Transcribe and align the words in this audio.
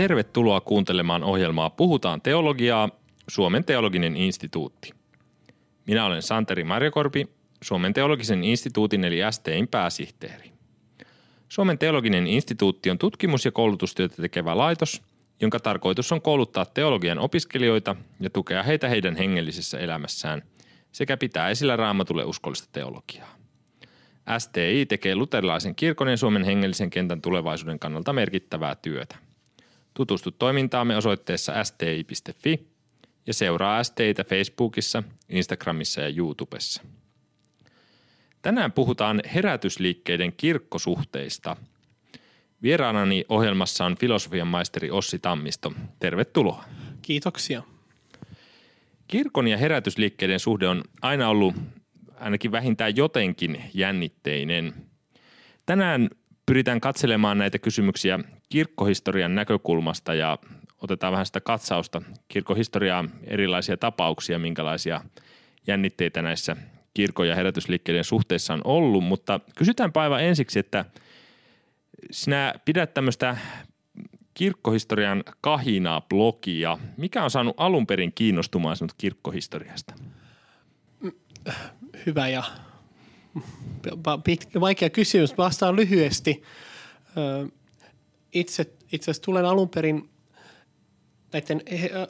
tervetuloa 0.00 0.60
kuuntelemaan 0.60 1.24
ohjelmaa 1.24 1.70
Puhutaan 1.70 2.20
teologiaa, 2.20 2.88
Suomen 3.28 3.64
teologinen 3.64 4.16
instituutti. 4.16 4.92
Minä 5.86 6.04
olen 6.04 6.22
Santeri 6.22 6.64
Marjakorpi, 6.64 7.28
Suomen 7.62 7.92
teologisen 7.92 8.44
instituutin 8.44 9.04
eli 9.04 9.18
STIn 9.30 9.68
pääsihteeri. 9.68 10.52
Suomen 11.48 11.78
teologinen 11.78 12.26
instituutti 12.26 12.90
on 12.90 12.98
tutkimus- 12.98 13.44
ja 13.44 13.52
koulutustyötä 13.52 14.22
tekevä 14.22 14.58
laitos, 14.58 15.02
jonka 15.40 15.60
tarkoitus 15.60 16.12
on 16.12 16.22
kouluttaa 16.22 16.64
teologian 16.64 17.18
opiskelijoita 17.18 17.96
ja 18.20 18.30
tukea 18.30 18.62
heitä 18.62 18.88
heidän 18.88 19.16
hengellisessä 19.16 19.78
elämässään 19.78 20.42
sekä 20.92 21.16
pitää 21.16 21.48
esillä 21.48 21.76
raamatulle 21.76 22.24
uskollista 22.24 22.68
teologiaa. 22.72 23.36
STI 24.38 24.86
tekee 24.86 25.14
luterilaisen 25.14 25.74
kirkon 25.74 26.08
ja 26.08 26.16
Suomen 26.16 26.44
hengellisen 26.44 26.90
kentän 26.90 27.22
tulevaisuuden 27.22 27.78
kannalta 27.78 28.12
merkittävää 28.12 28.74
työtä. 28.74 29.29
Tutustu 29.94 30.30
toimintaamme 30.30 30.96
osoitteessa 30.96 31.64
sti.fi 31.64 32.66
ja 33.26 33.34
seuraa 33.34 33.84
STItä 33.84 34.24
Facebookissa, 34.24 35.02
Instagramissa 35.28 36.00
ja 36.00 36.12
YouTubessa. 36.16 36.82
Tänään 38.42 38.72
puhutaan 38.72 39.20
herätysliikkeiden 39.34 40.32
kirkkosuhteista. 40.32 41.56
Vieraanani 42.62 43.24
ohjelmassa 43.28 43.84
on 43.84 43.96
filosofian 43.96 44.48
maisteri 44.48 44.90
Ossi 44.90 45.18
Tammisto. 45.18 45.72
Tervetuloa. 45.98 46.64
Kiitoksia. 47.02 47.62
Kirkon 49.08 49.48
ja 49.48 49.56
herätysliikkeiden 49.56 50.40
suhde 50.40 50.68
on 50.68 50.84
aina 51.02 51.28
ollut 51.28 51.54
ainakin 52.20 52.52
vähintään 52.52 52.96
jotenkin 52.96 53.64
jännitteinen. 53.74 54.74
Tänään 55.66 56.10
pyritään 56.46 56.80
katselemaan 56.80 57.38
näitä 57.38 57.58
kysymyksiä 57.58 58.18
kirkkohistorian 58.50 59.34
näkökulmasta 59.34 60.14
ja 60.14 60.38
otetaan 60.82 61.12
vähän 61.12 61.26
sitä 61.26 61.40
katsausta 61.40 62.02
kirkkohistoriaa, 62.28 63.04
erilaisia 63.26 63.76
tapauksia, 63.76 64.38
minkälaisia 64.38 65.00
jännitteitä 65.66 66.22
näissä 66.22 66.56
kirkon 66.94 67.28
ja 67.28 67.34
herätysliikkeiden 67.34 68.04
suhteissa 68.04 68.54
on 68.54 68.60
ollut, 68.64 69.04
mutta 69.04 69.40
kysytään 69.56 69.90
aivan 69.94 70.24
ensiksi, 70.24 70.58
että 70.58 70.84
sinä 72.10 72.54
pidät 72.64 72.94
tämmöistä 72.94 73.36
kirkkohistorian 74.34 75.24
kahinaa 75.40 76.00
blogia. 76.00 76.78
Mikä 76.96 77.24
on 77.24 77.30
saanut 77.30 77.54
alun 77.56 77.86
perin 77.86 78.12
kiinnostumaan 78.14 78.76
sinut 78.76 78.92
kirkkohistoriasta? 78.98 79.94
Hyvä 82.06 82.28
ja 82.28 82.42
pitkä, 84.24 84.60
vaikea 84.60 84.90
kysymys. 84.90 85.38
Vastaan 85.38 85.76
lyhyesti. 85.76 86.42
Itse, 88.32 88.66
itse 88.92 89.10
asiassa 89.10 89.22
tulen 89.22 89.44
alun 89.44 89.68
perin 89.68 90.10
näiden 91.32 91.62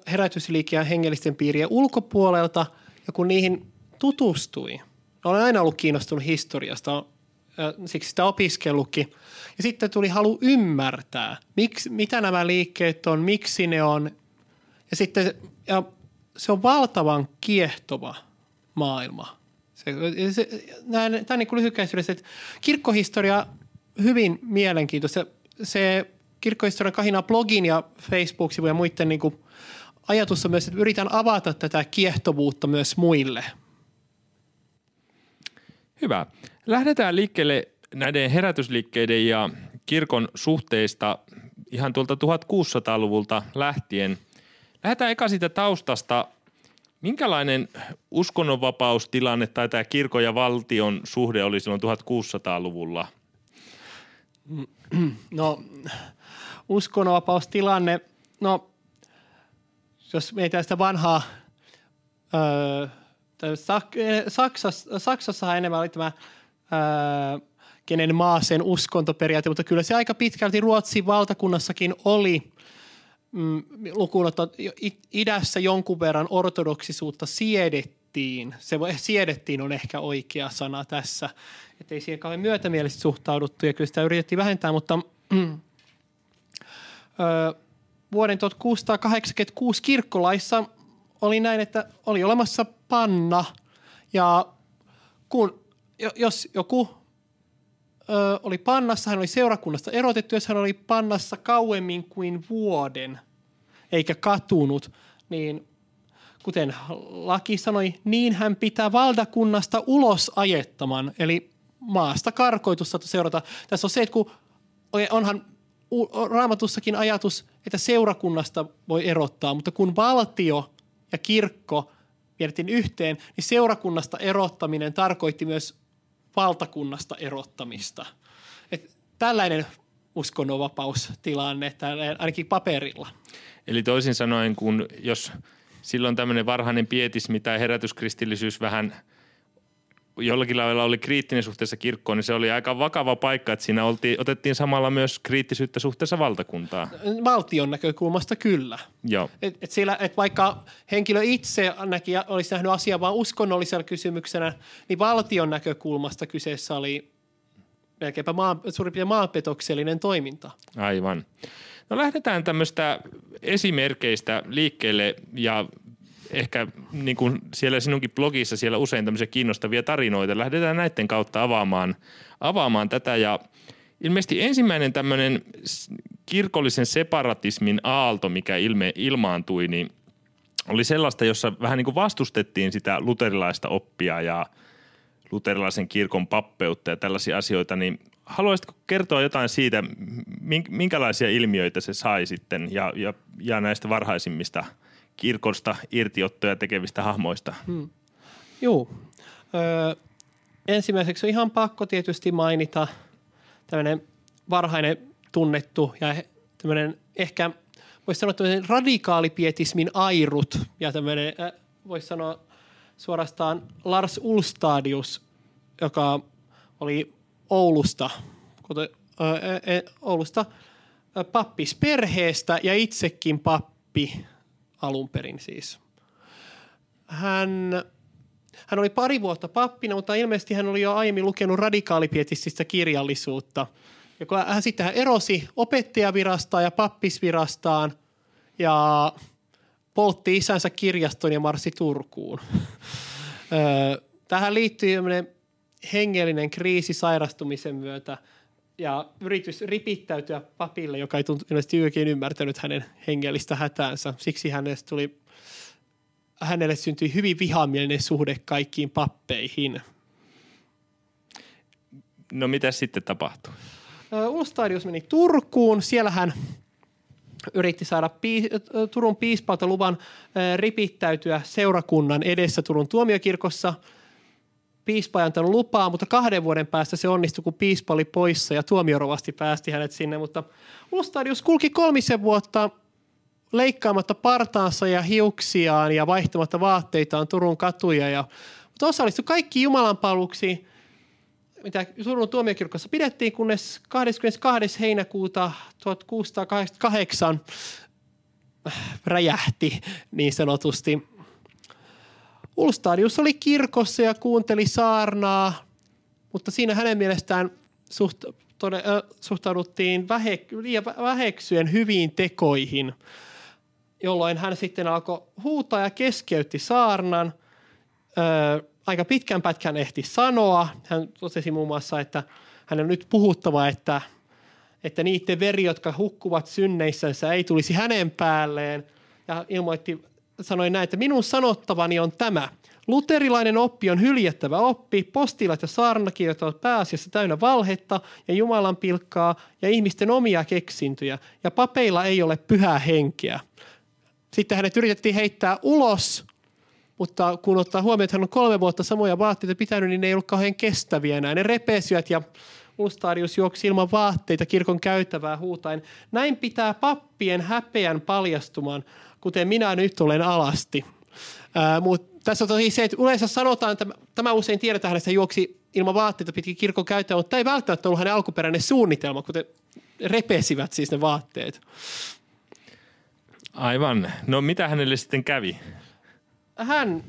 herätysliikkeen 0.07 0.87
hengellisten 0.87 1.35
piirien 1.35 1.69
ulkopuolelta 1.71 2.67
ja 3.07 3.13
kun 3.13 3.29
niihin 3.29 3.73
tutustui, 3.99 4.81
olen 5.25 5.43
aina 5.43 5.61
ollut 5.61 5.75
kiinnostunut 5.75 6.25
historiasta, 6.25 7.05
siksi 7.87 8.09
sitä 8.09 8.25
opiskellutkin. 8.25 9.11
Ja 9.57 9.63
sitten 9.63 9.91
tuli 9.91 10.09
halu 10.09 10.39
ymmärtää, 10.41 11.37
miksi, 11.57 11.91
mitä 11.91 12.21
nämä 12.21 12.47
liikkeet 12.47 13.07
on, 13.07 13.21
miksi 13.21 13.67
ne 13.67 13.83
on. 13.83 14.11
Ja 14.91 14.97
sitten 14.97 15.35
ja 15.67 15.83
se 16.37 16.53
on 16.53 16.63
valtavan 16.63 17.29
kiehtova 17.41 18.15
maailma. 18.75 19.41
Se, 19.75 19.95
se, 20.33 20.65
tämä 20.91 21.05
on 21.05 21.39
niin 21.39 21.49
lyhykäisyydessä, 21.53 22.13
että 22.13 22.25
kirkkohistoria 22.61 23.47
hyvin 24.03 24.39
mielenkiintoista. 24.43 25.27
Se 25.63 26.11
kirkkohistorian 26.41 26.93
kahina 26.93 27.23
blogin 27.23 27.67
ja 27.67 27.83
Facebook-sivujen 28.01 28.71
ja 28.71 28.75
muiden 28.75 29.09
niin 29.09 29.21
kuin 29.21 29.39
ajatus 30.09 30.45
on 30.45 30.51
myös, 30.51 30.69
että 30.69 30.81
yritän 30.81 31.13
avata 31.13 31.55
tätä 31.55 31.85
kiehtovuutta 31.85 32.67
myös 32.67 32.97
muille. 32.97 33.45
Hyvä. 36.03 36.27
Lähdetään 36.67 37.17
liikkeelle 37.17 37.69
näiden 37.95 38.31
herätysliikkeiden 38.31 39.27
ja 39.27 39.51
kirkon 39.87 40.29
suhteista 40.35 41.19
ihan 41.73 41.93
tuolta 41.93 42.15
1600-luvulta 42.15 43.43
lähtien. 43.55 44.19
Lähdetään 44.85 45.11
eka 45.11 45.29
siitä 45.29 45.49
taustasta. 45.49 46.29
Minkälainen 47.01 47.69
uskonnonvapaustilanne 48.11 49.47
tai 49.47 49.69
tämä 49.69 49.85
kirkon 49.85 50.25
ja 50.25 50.35
valtion 50.35 51.01
suhde 51.05 51.45
oli 51.45 51.61
silloin 51.61 51.81
1600-luvulla? 51.83 53.07
No 55.31 55.63
uskonnonvapaustilanne, 56.69 58.01
no 58.41 58.71
jos 60.13 60.33
mietitään 60.33 60.65
sitä 60.65 60.79
vanhaa, 60.79 61.23
öö, 62.35 62.87
Saksassa, 64.29 64.99
Saksassa 64.99 65.57
enemmän 65.57 65.81
oli 65.81 65.89
tämä 65.89 66.13
öö, 66.73 67.49
kenen 67.87 68.15
maa 68.15 68.41
sen 68.41 68.63
uskontoperiaate, 68.63 69.51
mutta 69.51 69.65
kyllä 69.65 69.83
se 69.83 69.95
aika 69.95 70.15
pitkälti 70.15 70.61
Ruotsin 70.61 71.07
valtakunnassakin 71.07 71.95
oli. 72.05 72.53
Mm, 73.33 73.63
lukuun 73.93 74.27
idässä 75.13 75.61
jonkun 75.61 76.01
verran 76.01 76.27
ortodoksisuutta 76.31 77.27
siedettiin. 78.13 78.55
Se 78.59 78.79
siedettiin 78.97 79.63
on 79.63 79.73
ehkä 79.73 80.01
oikea 80.01 80.51
sana 80.51 80.85
tässä, 80.85 81.31
että 81.81 81.95
ei 81.95 82.01
siihen 82.01 82.19
kauhean 82.19 82.41
myötämielisesti 82.41 83.03
suhtauduttu 83.03 83.67
ja 83.67 83.73
kyllä 83.73 83.87
sitä 83.87 84.03
yritettiin 84.03 84.37
vähentää, 84.37 84.73
mutta 84.73 84.99
mm, 85.33 85.53
ö, 87.21 87.55
vuoden 88.13 88.39
1686 88.39 89.83
kirkkolaissa 89.83 90.65
oli 91.21 91.41
näin, 91.41 91.61
että 91.61 91.89
oli 92.07 92.25
olemassa 92.25 92.67
panna. 92.89 93.45
Ja 94.13 94.47
kun, 95.29 95.61
jos 96.17 96.49
joku 96.55 96.89
ö, 98.09 98.41
oli 98.43 98.59
pannassa, 98.59 99.11
hän 99.11 99.19
oli 99.19 99.27
seurakunnasta 99.27 99.91
erotettu, 99.91 100.37
jos 100.37 100.49
hän 100.49 100.57
oli 100.57 100.73
pannassa 100.73 101.37
kauemmin 101.37 102.05
kuin 102.05 102.45
vuoden 102.51 103.21
eikä 103.93 104.15
katunut, 104.15 104.93
niin 105.29 105.70
kuten 106.43 106.75
laki 107.11 107.59
sanoi, 107.59 107.95
niin 108.05 108.33
hän 108.35 108.57
pitää 108.57 108.93
valtakunnasta 108.93 109.85
ulos 109.87 110.31
ajettaman, 110.37 111.13
eli 111.19 111.51
maasta 111.81 112.33
karkoitusta 112.33 112.99
seurata. 113.03 113.43
Tässä 113.69 113.87
on 113.87 113.91
se, 113.91 114.03
että 114.03 114.13
kun 114.13 114.31
onhan 115.11 115.45
raamatussakin 116.31 116.97
ajatus, 116.97 117.45
että 117.67 117.79
seurakunnasta 117.79 118.65
voi 118.89 119.09
erottaa, 119.09 119.55
mutta 119.55 119.71
kun 119.71 119.97
valtio 119.97 120.71
ja 121.13 121.19
kirkko 121.19 121.93
vietettiin 122.39 122.69
yhteen, 122.69 123.17
niin 123.37 123.45
seurakunnasta 123.45 124.19
erottaminen 124.19 124.93
tarkoitti 124.93 125.47
myös 125.47 125.75
valtakunnasta 126.37 127.17
erottamista. 127.17 128.07
Et 128.73 128.91
tällainen 129.19 129.67
uskonnonvapaustilanne, 130.15 131.77
ainakin 132.19 132.47
paperilla. 132.47 133.09
Eli 133.67 133.83
toisin 133.83 134.15
sanoen, 134.15 134.57
kun 134.57 134.87
jos 134.99 135.33
silloin 135.83 136.17
tämmöinen 136.17 136.47
varhainen 136.47 136.87
pietismi 136.87 137.41
tai 137.41 137.61
herätyskristillisyys 137.61 138.61
vähän 138.61 138.95
jollakin 140.17 140.57
lailla 140.57 140.85
oli 140.85 140.99
kriittinen 140.99 141.43
suhteessa 141.43 141.77
kirkkoon, 141.77 142.19
niin 142.19 142.25
se 142.25 142.35
oli 142.35 142.51
aika 142.51 142.79
vakava 142.79 143.17
paikka, 143.17 143.53
että 143.53 143.65
siinä 143.65 143.85
oltiin, 143.85 144.21
otettiin 144.21 144.55
samalla 144.55 144.91
myös 144.91 145.19
kriittisyyttä 145.19 145.81
suhteessa 145.81 146.19
valtakuntaa. 146.19 146.91
Valtion 147.25 147.71
näkökulmasta 147.71 148.37
kyllä. 148.37 148.79
Joo. 149.05 149.31
Et, 149.43 149.59
et 149.63 149.71
siellä, 149.71 149.97
et 150.01 150.17
vaikka 150.17 150.65
henkilö 150.91 151.23
itse 151.23 151.75
näki, 151.85 152.13
olisi 152.29 152.55
nähnyt 152.55 152.73
asiaa 152.73 153.01
vain 153.01 153.15
uskonnollisella 153.15 153.85
kysymyksenä, 153.85 154.53
niin 154.89 154.99
valtion 154.99 155.51
näkökulmasta 155.51 156.27
kyseessä 156.27 156.75
oli 156.75 157.11
melkeinpä 158.01 158.33
maan, 158.33 158.61
suurin 158.69 158.93
piirtein 158.93 159.09
maanpetoksellinen 159.09 160.01
toiminta. 160.01 160.51
Aivan. 160.77 161.27
No 161.91 161.97
lähdetään 161.97 162.45
tämmöistä 162.45 163.01
esimerkkeistä 163.43 164.43
liikkeelle 164.47 165.15
ja 165.35 165.67
ehkä 166.33 166.67
niin 166.93 167.17
kuin 167.17 167.39
siellä 167.55 167.81
sinunkin 167.81 168.11
blogissa 168.11 168.57
siellä 168.57 168.79
usein 168.79 169.05
tämmöisiä 169.05 169.27
kiinnostavia 169.27 169.83
tarinoita. 169.83 170.39
Lähdetään 170.39 170.77
näiden 170.77 171.09
kautta 171.09 171.43
avaamaan, 171.43 171.97
avaamaan 172.41 172.89
tätä 172.89 173.17
ja 173.17 173.39
ilmeisesti 174.01 174.43
ensimmäinen 174.43 174.93
tämmöinen 174.93 175.43
kirkollisen 176.27 176.87
separatismin 176.87 177.81
aalto, 177.83 178.29
mikä 178.29 178.57
ilme, 178.57 178.93
ilmaantui, 178.95 179.69
niin 179.69 179.91
oli 180.69 180.85
sellaista, 180.85 181.25
jossa 181.25 181.53
vähän 181.61 181.77
niin 181.77 181.85
kuin 181.85 181.95
vastustettiin 181.95 182.73
sitä 182.73 183.01
luterilaista 183.01 183.69
oppia 183.69 184.21
ja 184.21 184.47
luterilaisen 185.31 185.89
kirkon 185.89 186.27
pappeutta 186.27 186.91
ja 186.91 186.97
tällaisia 186.97 187.39
asioita, 187.39 187.77
niin 187.77 187.99
haluaisitko 188.25 188.75
kertoa 188.87 189.23
jotain 189.23 189.49
siitä, 189.49 189.83
minkälaisia 190.69 191.31
ilmiöitä 191.31 191.81
se 191.81 191.95
sai 191.95 192.27
sitten 192.27 192.69
ja, 192.71 192.93
ja, 192.97 193.15
ja 193.41 193.61
näistä 193.61 193.89
varhaisimmista 193.89 194.65
kirkosta 195.21 195.77
irtiottoja 195.93 196.57
tekevistä 196.57 197.03
hahmoista? 197.03 197.55
Hmm. 197.67 197.89
Joo. 198.61 198.89
Öö, 199.55 199.95
ensimmäiseksi 200.69 201.27
on 201.27 201.31
ihan 201.31 201.51
pakko 201.51 201.87
tietysti 201.87 202.33
mainita 202.33 202.87
tämmöinen 203.67 204.03
varhainen 204.51 204.97
tunnettu 205.33 205.95
ja 206.01 206.15
tämmöinen 206.59 206.99
ehkä 207.17 207.51
voisi 208.07 208.19
sanoa 208.19 208.35
tämmöinen 208.35 208.69
radikaalipietismin 208.69 209.91
airut 209.95 210.59
ja 210.81 210.93
tämmöinen, 210.93 211.35
äh, 211.41 211.53
voisi 211.89 212.07
sanoa 212.07 212.39
suorastaan 212.97 213.63
Lars 213.85 214.21
Ulstadius, 214.23 215.23
joka 215.81 216.21
oli 216.81 217.13
Oulusta, 217.51 218.11
kuten, 218.63 218.89
äh, 219.21 219.29
äh, 219.77 219.95
Oulusta 220.03 220.41
äh, 220.41 221.25
pappisperheestä 221.33 222.61
ja 222.63 222.75
itsekin 222.75 223.39
pappi 223.39 224.27
alun 224.83 225.09
perin 225.09 225.41
siis. 225.41 225.79
Hän, 227.07 227.83
hän 228.67 228.79
oli 228.79 228.91
pari 228.91 229.21
vuotta 229.21 229.49
pappina, 229.49 229.95
mutta 229.95 230.15
ilmeisesti 230.15 230.55
hän 230.55 230.67
oli 230.67 230.81
jo 230.81 230.95
aiemmin 230.95 231.25
lukenut 231.25 231.59
radikaalipietististä 231.59 232.65
kirjallisuutta. 232.65 233.67
Ja 234.21 234.27
kun 234.27 234.39
hän 234.47 234.63
sitten 234.63 234.87
hän 234.87 234.95
erosi 234.95 235.49
opettajavirastaan 235.57 236.65
ja 236.65 236.71
pappisvirastaan 236.71 237.93
ja 238.59 239.13
poltti 239.95 240.37
isänsä 240.37 240.71
kirjaston 240.71 241.33
ja 241.33 241.41
marssi 241.41 241.71
Turkuun. 241.71 242.41
Tähän 244.29 244.55
liittyy 244.55 244.97
hengellinen 245.93 246.51
kriisi 246.51 246.93
sairastumisen 246.93 247.75
myötä 247.75 248.19
ja 248.81 249.09
yritys 249.21 249.61
ripittäytyä 249.61 250.41
papille, 250.41 250.99
joka 250.99 251.17
ei 251.17 251.25
tuntunut 251.25 251.51
ilmeisesti 251.51 251.77
ymmärtänyt 252.11 252.59
hänen 252.59 252.85
hengellistä 253.07 253.57
hätäänsä. 253.57 254.15
Siksi 254.17 254.51
hänestä 254.51 254.89
tuli, 254.89 255.19
hänelle 256.41 256.77
syntyi 256.77 257.15
hyvin 257.15 257.39
vihamielinen 257.39 258.03
suhde 258.03 258.37
kaikkiin 258.45 258.91
pappeihin. 258.91 259.81
No 262.33 262.49
mitä 262.49 262.71
sitten 262.73 263.03
tapahtui? 263.03 263.53
Ulstadius 264.29 264.87
meni 264.87 265.01
Turkuun. 265.01 265.83
Siellä 265.83 266.11
hän 266.11 266.33
yritti 267.55 267.85
saada 267.85 268.09
pii, 268.09 268.49
Turun 268.91 269.17
piispalta 269.17 269.67
luvan 269.67 269.99
ripittäytyä 270.57 271.41
seurakunnan 271.45 272.23
edessä 272.23 272.63
Turun 272.63 272.89
tuomiokirkossa. 272.89 273.75
Piispa 274.85 275.21
ei 275.21 275.27
antanut 275.27 275.51
lupaa, 275.51 275.91
mutta 275.91 276.07
kahden 276.07 276.45
vuoden 276.45 276.67
päästä 276.67 276.97
se 276.97 277.09
onnistui, 277.09 277.43
kun 277.43 277.55
piispa 277.55 277.95
oli 277.95 278.05
poissa 278.05 278.55
ja 278.55 278.63
tuomiorovasti 278.63 279.33
päästi 279.33 279.71
hänet 279.71 279.93
sinne. 279.93 280.19
Mutta 280.19 280.45
Ulstadius 280.93 281.43
kulki 281.43 281.71
kolmisen 281.71 282.23
vuotta 282.23 282.71
leikkaamatta 283.53 284.15
partaansa 284.15 284.89
ja 284.89 285.03
hiuksiaan 285.03 285.93
ja 285.93 286.07
vaihtamatta 286.07 286.61
vaatteitaan 286.61 287.29
Turun 287.29 287.57
katuja. 287.57 288.09
Ja, 288.11 288.25
mutta 288.65 288.87
osallistui 288.87 289.25
kaikki 289.25 289.63
Jumalanpalveluksiin– 289.63 290.67
mitä 291.65 291.87
Turun 292.05 292.29
tuomiokirkossa 292.29 292.89
pidettiin, 292.89 293.33
kunnes 293.33 293.81
22. 293.89 294.81
heinäkuuta 294.81 295.53
1688 295.83 297.41
räjähti 299.07 299.81
niin 300.11 300.33
sanotusti. 300.33 301.09
Ulstadius 302.57 303.19
oli 303.19 303.35
kirkossa 303.35 304.03
ja 304.03 304.15
kuunteli 304.15 304.67
saarnaa, 304.67 305.65
mutta 306.33 306.51
siinä 306.51 306.75
hänen 306.75 306.99
mielestään 306.99 307.51
suht, 307.91 308.25
tode, 308.59 308.77
äh, 308.77 308.83
suhtauduttiin 309.21 310.09
vähe, 310.09 310.47
liian 310.51 310.85
väheksyen 310.85 311.73
hyviin 311.73 312.11
tekoihin, 312.11 312.93
jolloin 314.03 314.39
hän 314.39 314.57
sitten 314.57 314.87
alkoi 314.87 315.23
huutaa 315.45 315.81
ja 315.81 315.91
keskeytti 315.91 316.59
saarnan. 316.59 317.33
Äh, 318.19 318.71
aika 318.87 319.05
pitkän 319.05 319.43
pätkän 319.43 319.77
ehti 319.77 320.03
sanoa. 320.03 320.69
Hän 320.87 321.09
totesi 321.09 321.51
muun 321.51 321.69
muassa, 321.69 322.01
että 322.01 322.23
hän 322.67 322.81
on 322.81 322.89
nyt 322.89 323.07
puhuttava, 323.11 323.69
että, 323.69 324.01
että 324.85 325.03
niiden 325.05 325.41
veri, 325.41 325.65
jotka 325.65 325.95
hukkuvat 325.99 326.47
synneissänsä, 326.47 327.33
ei 327.33 327.45
tulisi 327.45 327.73
hänen 327.73 328.11
päälleen. 328.11 328.87
Ja 329.29 329.45
ilmoitti, 329.49 330.05
sanoi 330.41 330.71
näin, 330.71 330.85
että 330.85 330.97
minun 330.97 331.23
sanottavani 331.23 331.99
on 331.99 332.13
tämä. 332.13 332.49
Luterilainen 332.87 333.57
oppi 333.57 333.91
on 333.91 334.01
hyljettävä 334.01 334.59
oppi, 334.59 335.03
postilat 335.03 335.63
ja 335.63 335.69
saarnakirjat 335.69 336.43
ovat 336.43 336.61
pääasiassa 336.61 337.11
täynnä 337.11 337.41
valhetta 337.41 338.01
ja 338.29 338.35
Jumalan 338.35 338.77
pilkkaa 338.77 339.35
ja 339.63 339.69
ihmisten 339.69 340.11
omia 340.11 340.45
keksintöjä, 340.45 341.19
ja 341.45 341.51
papeilla 341.51 342.05
ei 342.05 342.23
ole 342.23 342.37
pyhää 342.37 342.79
henkeä. 342.79 343.41
Sitten 344.35 344.57
hänet 344.57 344.77
yritettiin 344.77 345.15
heittää 345.15 345.59
ulos 345.63 346.25
mutta 347.01 347.37
kun 347.37 347.59
ottaa 347.59 347.83
huomioon, 347.83 348.05
että 348.05 348.17
hän 348.17 348.23
on 348.23 348.29
kolme 348.29 348.61
vuotta 348.61 348.83
samoja 348.83 349.19
vaatteita 349.19 349.55
pitänyt, 349.55 349.89
niin 349.89 350.01
ne 350.01 350.07
ei 350.07 350.15
ollut 350.15 350.27
kauhean 350.27 350.55
kestäviä 350.55 351.17
enää. 351.17 351.35
Ne 351.35 351.43
repesyät 351.43 352.11
ja 352.11 352.23
Ulstadius 352.79 353.39
juoksi 353.39 353.67
ilman 353.67 353.91
vaatteita 353.93 354.47
kirkon 354.47 354.81
käytävää 354.81 355.37
huutain. 355.37 355.83
Näin 356.13 356.37
pitää 356.37 356.75
pappien 356.75 357.41
häpeän 357.41 358.01
paljastumaan, 358.01 358.85
kuten 359.21 359.49
minä 359.49 359.77
nyt 359.77 360.01
olen 360.01 360.23
alasti. 360.23 360.85
Mutta 361.81 362.21
tässä 362.25 362.45
on 362.45 362.49
tosi 362.49 362.71
se, 362.71 362.85
että 362.85 362.97
yleensä 363.01 363.27
sanotaan, 363.27 363.73
että 363.73 363.87
tämä 364.15 364.33
usein 364.33 364.59
tiedetään, 364.59 364.97
että 364.97 365.11
hän 365.11 365.15
juoksi 365.15 365.61
ilman 365.75 365.95
vaatteita 365.95 366.33
pitkin 366.33 366.57
kirkon 366.57 366.85
käytävää, 366.85 367.19
mutta 367.19 367.31
tämä 367.31 367.39
ei 367.39 367.45
välttämättä 367.45 367.89
ollut 367.89 367.99
hänen 367.99 368.15
alkuperäinen 368.15 368.63
suunnitelma, 368.63 369.23
kuten 369.23 369.45
repesivät 370.05 370.73
siis 370.73 370.91
ne 370.91 371.01
vaatteet. 371.01 371.61
Aivan. 373.53 374.13
No 374.27 374.41
mitä 374.41 374.69
hänelle 374.69 374.97
sitten 374.97 375.25
kävi? 375.25 375.57
hän 376.57 377.05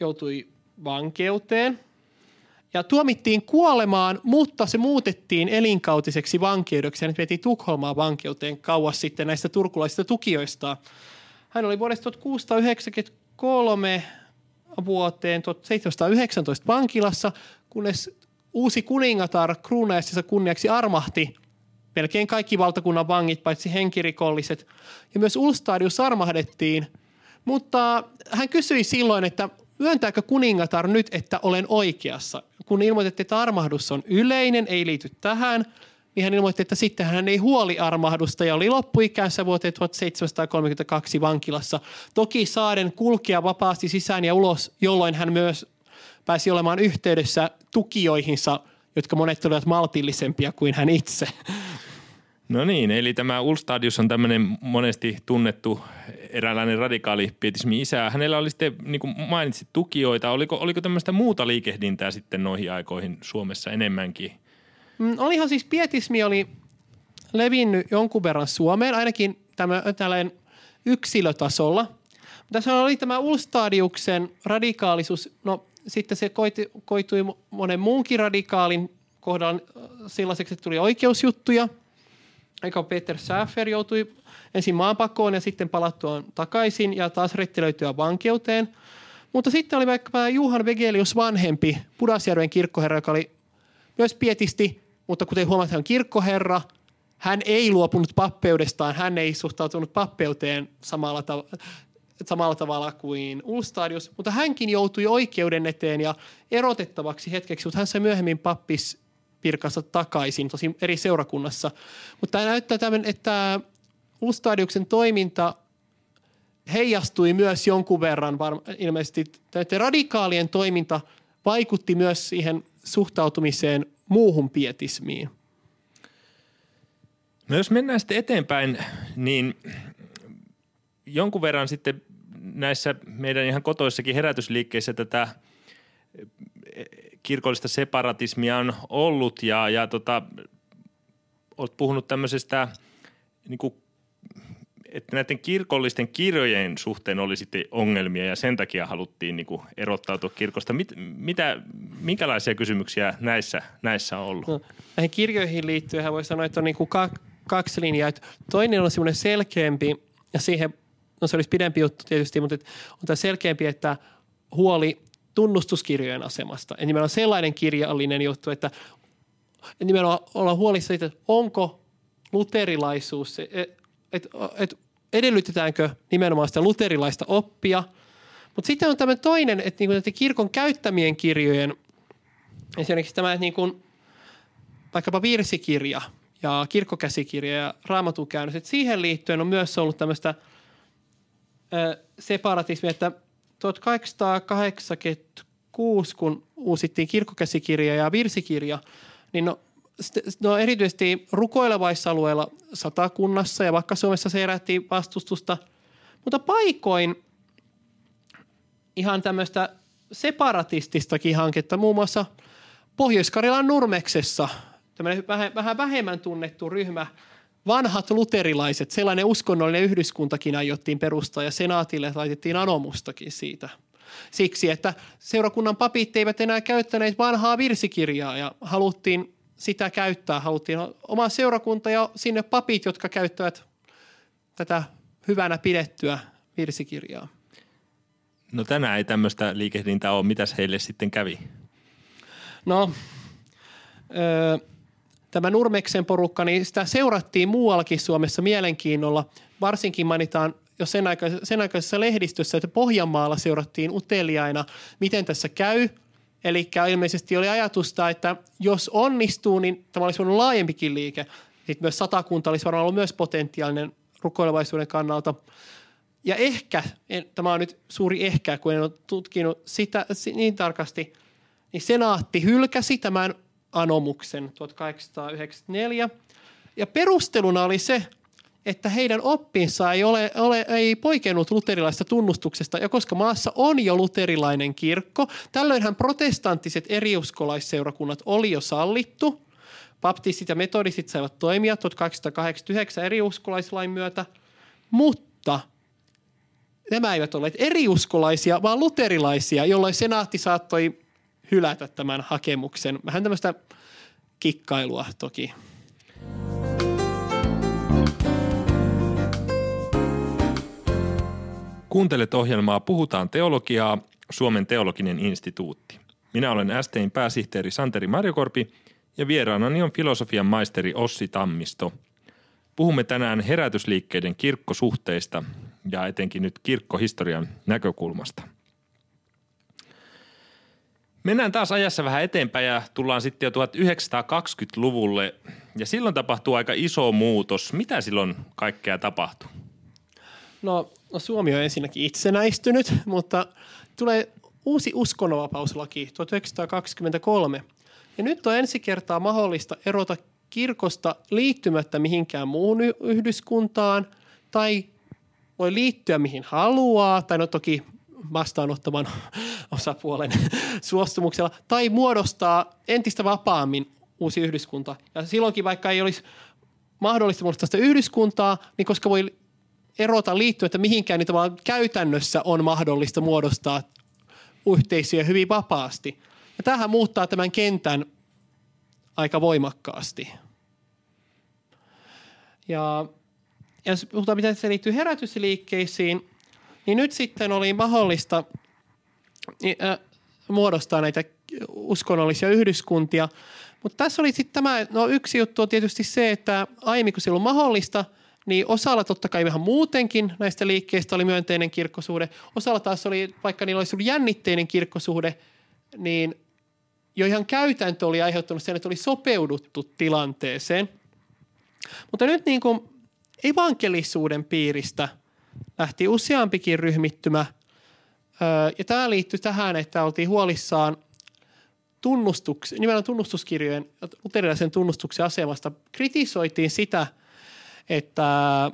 joutui 0.00 0.48
vankeuteen 0.84 1.80
ja 2.74 2.82
tuomittiin 2.82 3.42
kuolemaan, 3.42 4.20
mutta 4.22 4.66
se 4.66 4.78
muutettiin 4.78 5.48
elinkautiseksi 5.48 6.40
vankeudeksi. 6.40 7.04
Hänet 7.04 7.18
vietiin 7.18 7.40
Tukholmaan 7.40 7.96
vankeuteen 7.96 8.58
kauas 8.58 9.00
sitten 9.00 9.26
näistä 9.26 9.48
turkulaisista 9.48 10.04
tukijoista. 10.04 10.76
Hän 11.54 11.64
oli 11.64 11.78
vuodesta 11.78 12.10
1693 12.10 14.02
vuoteen 14.84 15.42
1719 15.42 16.66
vankilassa, 16.66 17.32
kunnes 17.70 18.10
uusi 18.52 18.82
kuningatar 18.82 19.56
kruunaisessa 19.62 20.22
kunniaksi 20.22 20.68
armahti 20.68 21.34
melkein 21.96 22.26
kaikki 22.26 22.58
valtakunnan 22.58 23.08
vangit, 23.08 23.42
paitsi 23.42 23.72
henkirikolliset. 23.72 24.66
Ja 25.14 25.20
myös 25.20 25.36
Ulstadius 25.36 26.00
armahdettiin– 26.00 26.86
mutta 27.44 28.04
hän 28.30 28.48
kysyi 28.48 28.84
silloin, 28.84 29.24
että 29.24 29.48
myöntääkö 29.78 30.22
kuningatar 30.22 30.88
nyt, 30.88 31.06
että 31.12 31.40
olen 31.42 31.64
oikeassa. 31.68 32.42
Kun 32.66 32.82
ilmoitettiin, 32.82 33.24
että 33.24 33.40
armahdus 33.40 33.92
on 33.92 34.02
yleinen, 34.06 34.66
ei 34.68 34.86
liity 34.86 35.10
tähän, 35.20 35.64
niin 36.14 36.24
hän 36.24 36.34
ilmoitti, 36.34 36.62
että 36.62 36.74
sitten 36.74 37.06
hän 37.06 37.28
ei 37.28 37.36
huoli 37.36 37.78
armahdusta 37.78 38.44
ja 38.44 38.54
oli 38.54 38.68
loppuikänsä 38.68 39.46
vuoteen 39.46 39.74
1732 39.74 41.20
vankilassa. 41.20 41.80
Toki 42.14 42.46
saaden 42.46 42.92
kulkea 42.92 43.42
vapaasti 43.42 43.88
sisään 43.88 44.24
ja 44.24 44.34
ulos, 44.34 44.72
jolloin 44.80 45.14
hän 45.14 45.32
myös 45.32 45.66
pääsi 46.24 46.50
olemaan 46.50 46.78
yhteydessä 46.78 47.50
tukijoihinsa, 47.72 48.60
jotka 48.96 49.16
monet 49.16 49.44
olivat 49.44 49.66
maltillisempia 49.66 50.52
kuin 50.52 50.74
hän 50.74 50.88
itse. 50.88 51.26
No 52.48 52.64
niin, 52.64 52.90
eli 52.90 53.14
tämä 53.14 53.40
Ulstadius 53.40 53.98
on 53.98 54.08
tämmöinen 54.08 54.58
monesti 54.60 55.16
tunnettu 55.26 55.80
eräänlainen 56.30 56.78
radikaali 56.78 57.32
pietismi 57.40 57.80
isä. 57.80 58.10
Hänellä 58.10 58.38
oli 58.38 58.50
sitten, 58.50 58.74
niin 58.82 59.00
kuin 59.00 59.14
mainitsit, 59.28 59.68
tukijoita. 59.72 60.30
Oliko, 60.30 60.56
oliko 60.56 60.80
tämmöistä 60.80 61.12
muuta 61.12 61.46
liikehdintää 61.46 62.10
sitten 62.10 62.42
noihin 62.42 62.72
aikoihin 62.72 63.18
Suomessa 63.22 63.70
enemmänkin? 63.70 64.32
Mm, 64.98 65.18
olihan 65.18 65.48
siis 65.48 65.64
pietismi 65.64 66.22
oli 66.22 66.46
levinnyt 67.32 67.86
jonkun 67.90 68.22
verran 68.22 68.46
Suomeen, 68.46 68.94
ainakin 68.94 69.38
tämä, 69.56 69.82
tällainen 69.96 70.32
yksilötasolla. 70.86 71.92
Tässä 72.52 72.74
oli 72.74 72.96
tämä 72.96 73.18
Ulstadiuksen 73.18 74.30
radikaalisuus, 74.44 75.30
no 75.44 75.66
sitten 75.86 76.16
se 76.16 76.28
koiti, 76.28 76.70
koitui 76.84 77.24
monen 77.50 77.80
muunkin 77.80 78.18
radikaalin 78.18 78.90
kohdalla 79.20 79.60
sellaiseksi, 80.06 80.54
että 80.54 80.64
tuli 80.64 80.78
oikeusjuttuja– 80.78 81.68
eikä 82.64 82.82
Peter 82.82 83.18
Säfer 83.18 83.68
joutui 83.68 84.12
ensin 84.54 84.74
maanpakoon 84.74 85.34
ja 85.34 85.40
sitten 85.40 85.68
palattua 85.68 86.24
takaisin 86.34 86.96
ja 86.96 87.10
taas 87.10 87.34
rettelöityä 87.34 87.96
vankeuteen. 87.96 88.68
Mutta 89.32 89.50
sitten 89.50 89.76
oli 89.76 89.86
vaikka 89.86 90.28
Juhan 90.28 90.64
Vegelius 90.64 91.16
vanhempi, 91.16 91.78
Pudasjärven 91.98 92.50
kirkkoherra, 92.50 92.96
joka 92.96 93.10
oli 93.10 93.30
myös 93.98 94.14
pietisti, 94.14 94.83
mutta 95.06 95.26
kuten 95.26 95.48
huomaat, 95.48 95.70
hän 95.70 95.78
on 95.78 95.84
kirkkoherra. 95.84 96.60
Hän 97.16 97.40
ei 97.44 97.70
luopunut 97.70 98.12
pappeudestaan, 98.14 98.94
hän 98.94 99.18
ei 99.18 99.34
suhtautunut 99.34 99.92
pappeuteen 99.92 100.68
samalla, 100.80 101.20
tav- 101.20 101.58
samalla 102.26 102.54
tavalla 102.54 102.92
kuin 102.92 103.42
Ulstadius, 103.44 104.10
mutta 104.16 104.30
hänkin 104.30 104.68
joutui 104.68 105.06
oikeuden 105.06 105.66
eteen 105.66 106.00
ja 106.00 106.14
erotettavaksi 106.50 107.32
hetkeksi, 107.32 107.66
mutta 107.66 107.78
hän 107.78 107.86
sai 107.86 108.00
myöhemmin 108.00 108.38
pappis 108.38 108.98
virkansa 109.44 109.82
takaisin, 109.82 110.48
tosi 110.48 110.76
eri 110.82 110.96
seurakunnassa. 110.96 111.70
Mutta 112.20 112.38
tämä 112.38 112.50
näyttää 112.50 112.78
tämän, 112.78 113.04
että 113.04 113.60
Ustadiuksen 114.20 114.86
toiminta 114.86 115.54
heijastui 116.72 117.32
myös 117.32 117.66
jonkun 117.66 118.00
verran, 118.00 118.38
ilmeisesti 118.78 119.24
että 119.54 119.78
radikaalien 119.78 120.48
toiminta 120.48 121.00
vaikutti 121.44 121.94
myös 121.94 122.28
siihen 122.28 122.64
suhtautumiseen 122.84 123.86
muuhun 124.08 124.50
pietismiin. 124.50 125.30
No 127.48 127.56
jos 127.56 127.70
mennään 127.70 128.00
sitten 128.00 128.16
eteenpäin, 128.16 128.78
niin 129.16 129.54
jonkun 131.06 131.42
verran 131.42 131.68
sitten 131.68 132.02
näissä 132.40 132.94
meidän 133.06 133.46
ihan 133.46 133.62
kotoissakin 133.62 134.14
herätysliikkeissä 134.14 134.92
tätä 134.94 135.28
kirkollista 137.22 137.68
separatismia 137.68 138.56
on 138.56 138.74
ollut 138.88 139.42
ja, 139.42 139.68
ja 139.68 139.86
tota, 139.86 140.22
olet 141.56 141.76
puhunut 141.76 142.08
tämmöisestä 142.08 142.68
niin 143.48 143.58
kuin 143.58 143.74
että 144.94 145.16
näiden 145.16 145.38
kirkollisten 145.38 146.08
kirjojen 146.08 146.78
suhteen 146.78 147.18
oli 147.18 147.36
sitten 147.36 147.64
ongelmia 147.70 148.24
ja 148.24 148.36
sen 148.36 148.56
takia 148.56 148.86
haluttiin 148.86 149.36
niin 149.36 149.46
kuin 149.46 149.62
erottautua 149.76 150.30
kirkosta. 150.30 150.72
Mit, 150.72 150.92
mitä, 151.16 151.60
minkälaisia 152.00 152.54
kysymyksiä 152.54 153.14
näissä, 153.20 153.62
näissä 153.82 154.18
on 154.18 154.26
ollut? 154.26 154.46
No, 154.46 154.60
näihin 154.96 155.10
kirjoihin 155.10 155.66
liittyen 155.66 156.12
voi 156.12 156.24
sanoa, 156.24 156.44
että 156.44 156.60
on 156.60 156.64
niin 156.64 156.76
kuin 156.76 156.88
kaksi 157.48 157.80
linjaa. 157.80 158.10
Toinen 158.50 158.82
on 158.82 158.90
semmoinen 158.90 159.14
selkeämpi 159.14 159.96
ja 160.32 160.40
siihen, 160.40 160.74
no 161.20 161.26
se 161.26 161.36
olisi 161.36 161.48
pidempi 161.48 161.80
juttu 161.80 162.04
tietysti, 162.08 162.40
mutta 162.40 162.56
on 162.92 163.06
tämä 163.06 163.16
selkeämpi, 163.16 163.66
että 163.66 163.96
huoli 164.56 165.02
tunnustuskirjojen 165.34 166.22
asemasta. 166.22 166.74
Ja 166.78 166.86
nimenomaan 166.86 167.10
sellainen 167.10 167.54
kirjallinen 167.54 168.22
juttu, 168.22 168.50
että 168.50 168.70
nimenomaan 169.84 170.18
olla 170.34 170.54
huolissa 170.54 170.88
siitä, 170.88 171.06
että 171.06 171.18
onko 171.28 171.80
luterilaisuus, 172.32 173.38
että 173.38 173.84
et, 174.12 174.28
et 174.58 174.83
edellytetäänkö 175.14 175.90
nimenomaan 176.10 176.48
sitä 176.48 176.62
luterilaista 176.62 177.24
oppia. 177.28 177.84
Mutta 178.56 178.66
sitten 178.66 178.88
on 178.88 178.96
tämmöinen 178.96 179.22
toinen, 179.22 179.60
että 179.60 179.84
niinku 179.84 180.10
kirkon 180.14 180.50
käyttämien 180.50 181.16
kirjojen, 181.16 181.74
esimerkiksi 182.78 183.14
tämä 183.14 183.36
niinku, 183.36 183.82
vaikkapa 184.94 185.22
virsikirja 185.22 186.00
ja 186.42 186.66
kirkkokäsikirja 186.68 187.56
ja 187.56 187.74
raamatukäännös, 187.86 188.54
että 188.54 188.68
siihen 188.68 189.02
liittyen 189.02 189.40
on 189.40 189.46
myös 189.46 189.78
ollut 189.78 189.96
tämmöistä 189.96 190.34
separatismia, 192.18 192.90
että 192.90 193.12
1886, 193.58 196.16
kun 196.16 196.46
uusittiin 196.56 197.08
kirkkokäsikirja 197.08 197.94
ja 197.94 198.12
virsikirja, 198.12 198.78
niin 199.32 199.44
no, 199.44 199.58
no 200.40 200.56
erityisesti 200.58 201.26
rukoilevaissa 201.32 202.10
alueilla 202.10 202.50
satakunnassa 202.72 203.64
ja 203.64 203.72
vaikka 203.72 203.94
Suomessa 203.94 204.28
se 204.28 204.40
herätti 204.40 204.86
vastustusta, 204.90 205.56
mutta 206.24 206.38
paikoin 206.38 207.24
ihan 208.96 209.22
tämmöistä 209.22 209.68
separatististakin 210.12 211.36
hanketta, 211.36 211.76
muun 211.76 211.94
muassa 211.94 212.26
Pohjois-Karjalan 212.96 213.66
Nurmeksessa, 213.66 214.48
tämmöinen 214.94 215.24
vähän, 215.28 215.54
vähän 215.54 215.76
vähemmän 215.76 216.20
tunnettu 216.20 216.70
ryhmä, 216.70 217.06
vanhat 217.66 218.10
luterilaiset, 218.10 218.90
sellainen 218.90 219.24
uskonnollinen 219.24 219.82
yhdyskuntakin 219.82 220.56
aiottiin 220.56 220.98
perustaa 220.98 221.42
ja 221.42 221.50
senaatille 221.50 222.12
laitettiin 222.14 222.56
anomustakin 222.56 223.32
siitä. 223.32 223.68
Siksi, 224.30 224.70
että 224.70 224.94
seurakunnan 225.18 225.76
papit 225.76 226.16
eivät 226.16 226.40
enää 226.40 226.60
käyttäneet 226.60 227.18
vanhaa 227.18 227.58
virsikirjaa 227.58 228.36
ja 228.36 228.52
haluttiin 228.60 229.34
sitä 229.64 229.90
käyttää. 229.90 230.40
Haluttiin 230.40 230.78
oma 231.08 231.28
seurakunta 231.28 231.90
ja 231.90 232.10
sinne 232.16 232.42
papit, 232.42 232.84
jotka 232.84 233.08
käyttävät 233.08 233.64
tätä 234.54 234.82
hyvänä 235.28 235.58
pidettyä 235.58 236.18
virsikirjaa. 236.56 237.28
No 238.52 238.64
tänään 238.64 238.98
ei 238.98 239.04
tämmöistä 239.04 239.58
liikehdintää 239.58 240.12
ole. 240.12 240.22
Mitäs 240.22 240.58
heille 240.58 240.78
sitten 240.78 241.10
kävi? 241.10 241.38
No, 242.66 242.90
öö, 244.16 244.58
tämä 245.30 245.50
Nurmeksen 245.50 246.04
porukka, 246.04 246.44
niin 246.44 246.64
sitä 246.64 246.84
seurattiin 246.84 247.48
muuallakin 247.48 248.00
Suomessa 248.00 248.42
mielenkiinnolla. 248.42 249.28
Varsinkin 249.60 250.06
mainitaan 250.06 250.54
jo 250.78 250.86
sen, 250.86 251.06
aikaisessa, 251.06 251.46
sen 251.46 251.60
aikaisessa 251.60 252.00
lehdistössä, 252.00 252.56
että 252.56 252.68
Pohjanmaalla 252.68 253.36
seurattiin 253.36 253.90
uteliaina, 253.90 254.64
miten 255.00 255.24
tässä 255.24 255.48
käy– 255.48 255.88
Eli 256.44 256.70
ilmeisesti 256.90 257.36
oli 257.36 257.48
ajatusta, 257.48 258.10
että 258.10 258.36
jos 258.60 258.88
onnistuu, 258.88 259.58
niin 259.58 259.84
tämä 259.92 260.04
olisi 260.04 260.22
ollut 260.22 260.36
laajempikin 260.36 260.94
liike. 260.94 261.26
Sitten 261.56 261.78
myös 261.80 261.98
satakunta 261.98 262.50
olisi 262.50 262.64
varmaan 262.64 262.82
ollut 262.82 262.94
myös 262.94 263.12
potentiaalinen 263.12 263.92
rukoilevaisuuden 264.22 264.86
kannalta. 264.86 265.34
Ja 266.24 266.36
ehkä, 266.36 266.82
en, 267.08 267.24
tämä 267.34 267.52
on 267.52 267.60
nyt 267.60 267.78
suuri 267.88 268.26
ehkä, 268.26 268.58
kun 268.58 268.74
en 268.74 268.82
ole 268.82 268.90
tutkinut 269.06 269.58
sitä 269.64 270.06
niin 270.34 270.56
tarkasti, 270.56 271.12
niin 271.72 271.80
senaatti 271.80 272.42
hylkäsi 272.42 272.98
tämän 272.98 273.34
anomuksen 273.72 274.52
1894. 274.54 276.10
Ja 276.76 276.86
perusteluna 276.86 277.64
oli 277.64 277.78
se, 277.78 278.06
että 278.66 278.88
heidän 278.88 279.20
oppinsa 279.22 279.92
ei, 279.92 280.04
ole, 280.04 280.30
ole, 280.34 280.64
ei 280.68 280.96
poikennut 280.96 281.50
luterilaista 281.50 282.04
tunnustuksesta, 282.04 282.78
ja 282.78 282.88
koska 282.88 283.14
maassa 283.14 283.52
on 283.54 283.84
jo 283.84 283.96
luterilainen 283.96 284.74
kirkko, 284.74 285.26
tällöinhän 285.52 285.96
protestanttiset 285.96 286.84
eriuskolaisseurakunnat 286.88 288.22
oli 288.26 288.50
jo 288.50 288.60
sallittu. 288.60 289.40
Baptistit 290.00 290.48
ja 290.48 290.54
metodistit 290.54 291.08
saivat 291.08 291.38
toimia 291.38 291.76
1889 291.76 293.04
eriuskolaislain 293.04 293.90
myötä, 293.90 294.26
mutta 294.90 295.60
nämä 296.90 297.14
eivät 297.14 297.34
olleet 297.34 297.54
eriuskolaisia, 297.58 298.62
vaan 298.62 298.80
luterilaisia, 298.80 299.66
jolloin 299.66 299.94
senaatti 299.94 300.38
saattoi 300.38 300.98
hylätä 301.50 301.88
tämän 301.88 302.20
hakemuksen. 302.20 302.98
Vähän 303.06 303.22
tämmöistä 303.22 303.54
kikkailua 304.40 305.06
toki. 305.18 305.52
Kuuntelet 311.94 312.34
ohjelmaa 312.34 312.80
Puhutaan 312.80 313.30
teologiaa, 313.30 313.98
Suomen 314.30 314.66
teologinen 314.66 315.18
instituutti. 315.18 316.00
Minä 316.32 316.50
olen 316.50 316.68
STin 316.80 317.10
pääsihteeri 317.10 317.70
Santeri 317.70 318.06
Marjokorpi 318.06 318.68
ja 319.16 319.28
vieraanani 319.28 319.82
on 319.82 319.92
filosofian 319.92 320.46
maisteri 320.46 320.94
Ossi 320.94 321.28
Tammisto. 321.28 321.92
Puhumme 322.76 323.04
tänään 323.04 323.40
herätysliikkeiden 323.40 324.34
kirkkosuhteista 324.34 325.44
ja 325.90 326.06
etenkin 326.06 326.42
nyt 326.42 326.58
kirkkohistorian 326.62 327.48
näkökulmasta. 327.66 328.42
Mennään 331.22 331.52
taas 331.52 331.72
ajassa 331.72 332.04
vähän 332.04 332.22
eteenpäin 332.22 332.66
ja 332.66 332.82
tullaan 332.94 333.20
sitten 333.20 333.46
jo 333.46 333.66
1920-luvulle 333.66 335.34
ja 335.76 335.86
silloin 335.86 336.14
tapahtuu 336.14 336.54
aika 336.54 336.72
iso 336.76 337.12
muutos. 337.12 337.72
Mitä 337.72 338.00
silloin 338.00 338.36
kaikkea 338.54 338.98
tapahtui? 338.98 339.48
No, 340.64 340.90
no 341.12 341.18
Suomi 341.18 341.54
on 341.54 341.62
ensinnäkin 341.62 342.02
itsenäistynyt, 342.02 342.92
mutta 343.06 343.46
tulee 343.96 344.28
uusi 344.64 344.92
uskonnonvapauslaki 344.94 346.10
1923. 346.14 347.64
Ja 348.18 348.24
nyt 348.24 348.46
on 348.46 348.56
ensi 348.56 348.80
kertaa 348.80 349.20
mahdollista 349.20 349.76
erota 349.86 350.16
kirkosta 350.50 351.16
liittymättä 351.30 351.98
mihinkään 351.98 352.48
muuhun 352.48 352.78
yhdyskuntaan 353.00 354.06
tai 354.50 354.84
voi 355.58 355.74
liittyä 355.74 356.18
mihin 356.18 356.42
haluaa, 356.46 357.22
tai 357.22 357.38
no 357.38 357.46
toki 357.46 357.82
vastaanottavan 358.32 359.08
osapuolen 359.70 360.30
suostumuksella, 360.82 361.50
tai 361.68 361.88
muodostaa 361.88 362.70
entistä 362.88 363.24
vapaammin 363.24 363.90
uusi 364.20 364.40
yhdyskunta. 364.40 364.96
Ja 365.14 365.26
silloinkin 365.26 365.64
vaikka 365.64 365.90
ei 365.90 366.02
olisi 366.02 366.22
mahdollista 367.00 367.44
muodostaa 367.44 367.66
sitä 367.66 367.78
yhdyskuntaa, 367.78 368.58
niin 368.78 368.86
koska 368.86 369.10
voi 369.10 369.34
erota 369.98 370.38
liittyen, 370.38 370.66
että 370.66 370.78
mihinkään 370.78 371.18
niitä 371.18 371.32
vaan 371.32 371.56
käytännössä 371.64 372.42
on 372.44 372.64
mahdollista 372.64 373.20
muodostaa 373.20 373.82
yhteisöjä 374.76 375.24
hyvin 375.24 375.48
vapaasti. 375.48 376.18
Ja 376.58 376.64
tähän 376.64 376.90
muuttaa 376.90 377.26
tämän 377.26 377.50
kentän 377.50 378.04
aika 379.16 379.40
voimakkaasti. 379.40 380.28
Ja, 382.68 383.06
ja 383.84 383.92
jos 383.92 384.06
puhutaan, 384.06 384.38
miten 384.38 384.56
se 384.56 384.68
liittyy 384.68 384.94
herätysliikkeisiin, 384.94 386.28
niin 386.86 386.96
nyt 386.96 387.12
sitten 387.12 387.52
oli 387.52 387.72
mahdollista 387.72 388.44
äh, 389.82 389.98
muodostaa 390.48 391.00
näitä 391.00 391.24
uskonnollisia 391.68 392.48
yhdyskuntia. 392.48 393.28
Mutta 393.82 394.04
tässä 394.04 394.22
oli 394.22 394.32
sitten 394.32 394.52
tämä, 394.52 394.86
no 394.90 395.06
yksi 395.06 395.38
juttu 395.38 395.62
on 395.62 395.68
tietysti 395.68 396.04
se, 396.04 396.30
että 396.30 396.66
aiemmin 396.82 397.12
kun 397.12 397.20
se 397.20 397.30
mahdollista– 397.30 398.04
niin 398.46 398.64
osalla 398.68 399.04
totta 399.04 399.28
kai 399.28 399.44
vähän 399.44 399.60
muutenkin 399.60 400.32
näistä 400.38 400.66
liikkeistä 400.66 401.14
oli 401.14 401.24
myönteinen 401.24 401.70
kirkkosuhde. 401.70 402.28
Osalla 402.56 402.80
taas 402.80 403.06
oli, 403.06 403.34
vaikka 403.44 403.66
niillä 403.66 403.80
olisi 403.80 403.96
ollut 403.96 404.06
jännitteinen 404.06 404.68
kirkkosuhde, 404.68 405.38
niin 405.96 406.34
jo 407.16 407.26
ihan 407.26 407.46
käytäntö 407.46 408.06
oli 408.06 408.22
aiheuttanut 408.22 408.62
sen, 408.62 408.76
että 408.76 408.88
oli 408.88 408.96
sopeuduttu 408.96 409.82
tilanteeseen. 409.82 410.88
Mutta 412.10 412.26
nyt 412.26 412.46
niin 412.46 412.60
kuin 412.60 412.80
evankelisuuden 413.44 414.44
piiristä 414.44 415.08
lähti 415.78 416.08
useampikin 416.08 416.78
ryhmittymä. 416.78 417.46
Ja 418.78 418.84
tämä 418.84 419.10
liittyy 419.10 419.38
tähän, 419.38 419.76
että 419.76 420.04
oltiin 420.04 420.28
huolissaan 420.28 420.96
tunnustuks, 422.00 422.72
nimenomaan 422.72 423.04
tunnustuskirjojen, 423.04 423.90
luterilaisen 424.24 424.70
tunnustuksen 424.70 425.26
asemasta. 425.26 425.72
Kritisoitiin 425.92 426.70
sitä– 426.70 427.06
että 427.88 428.70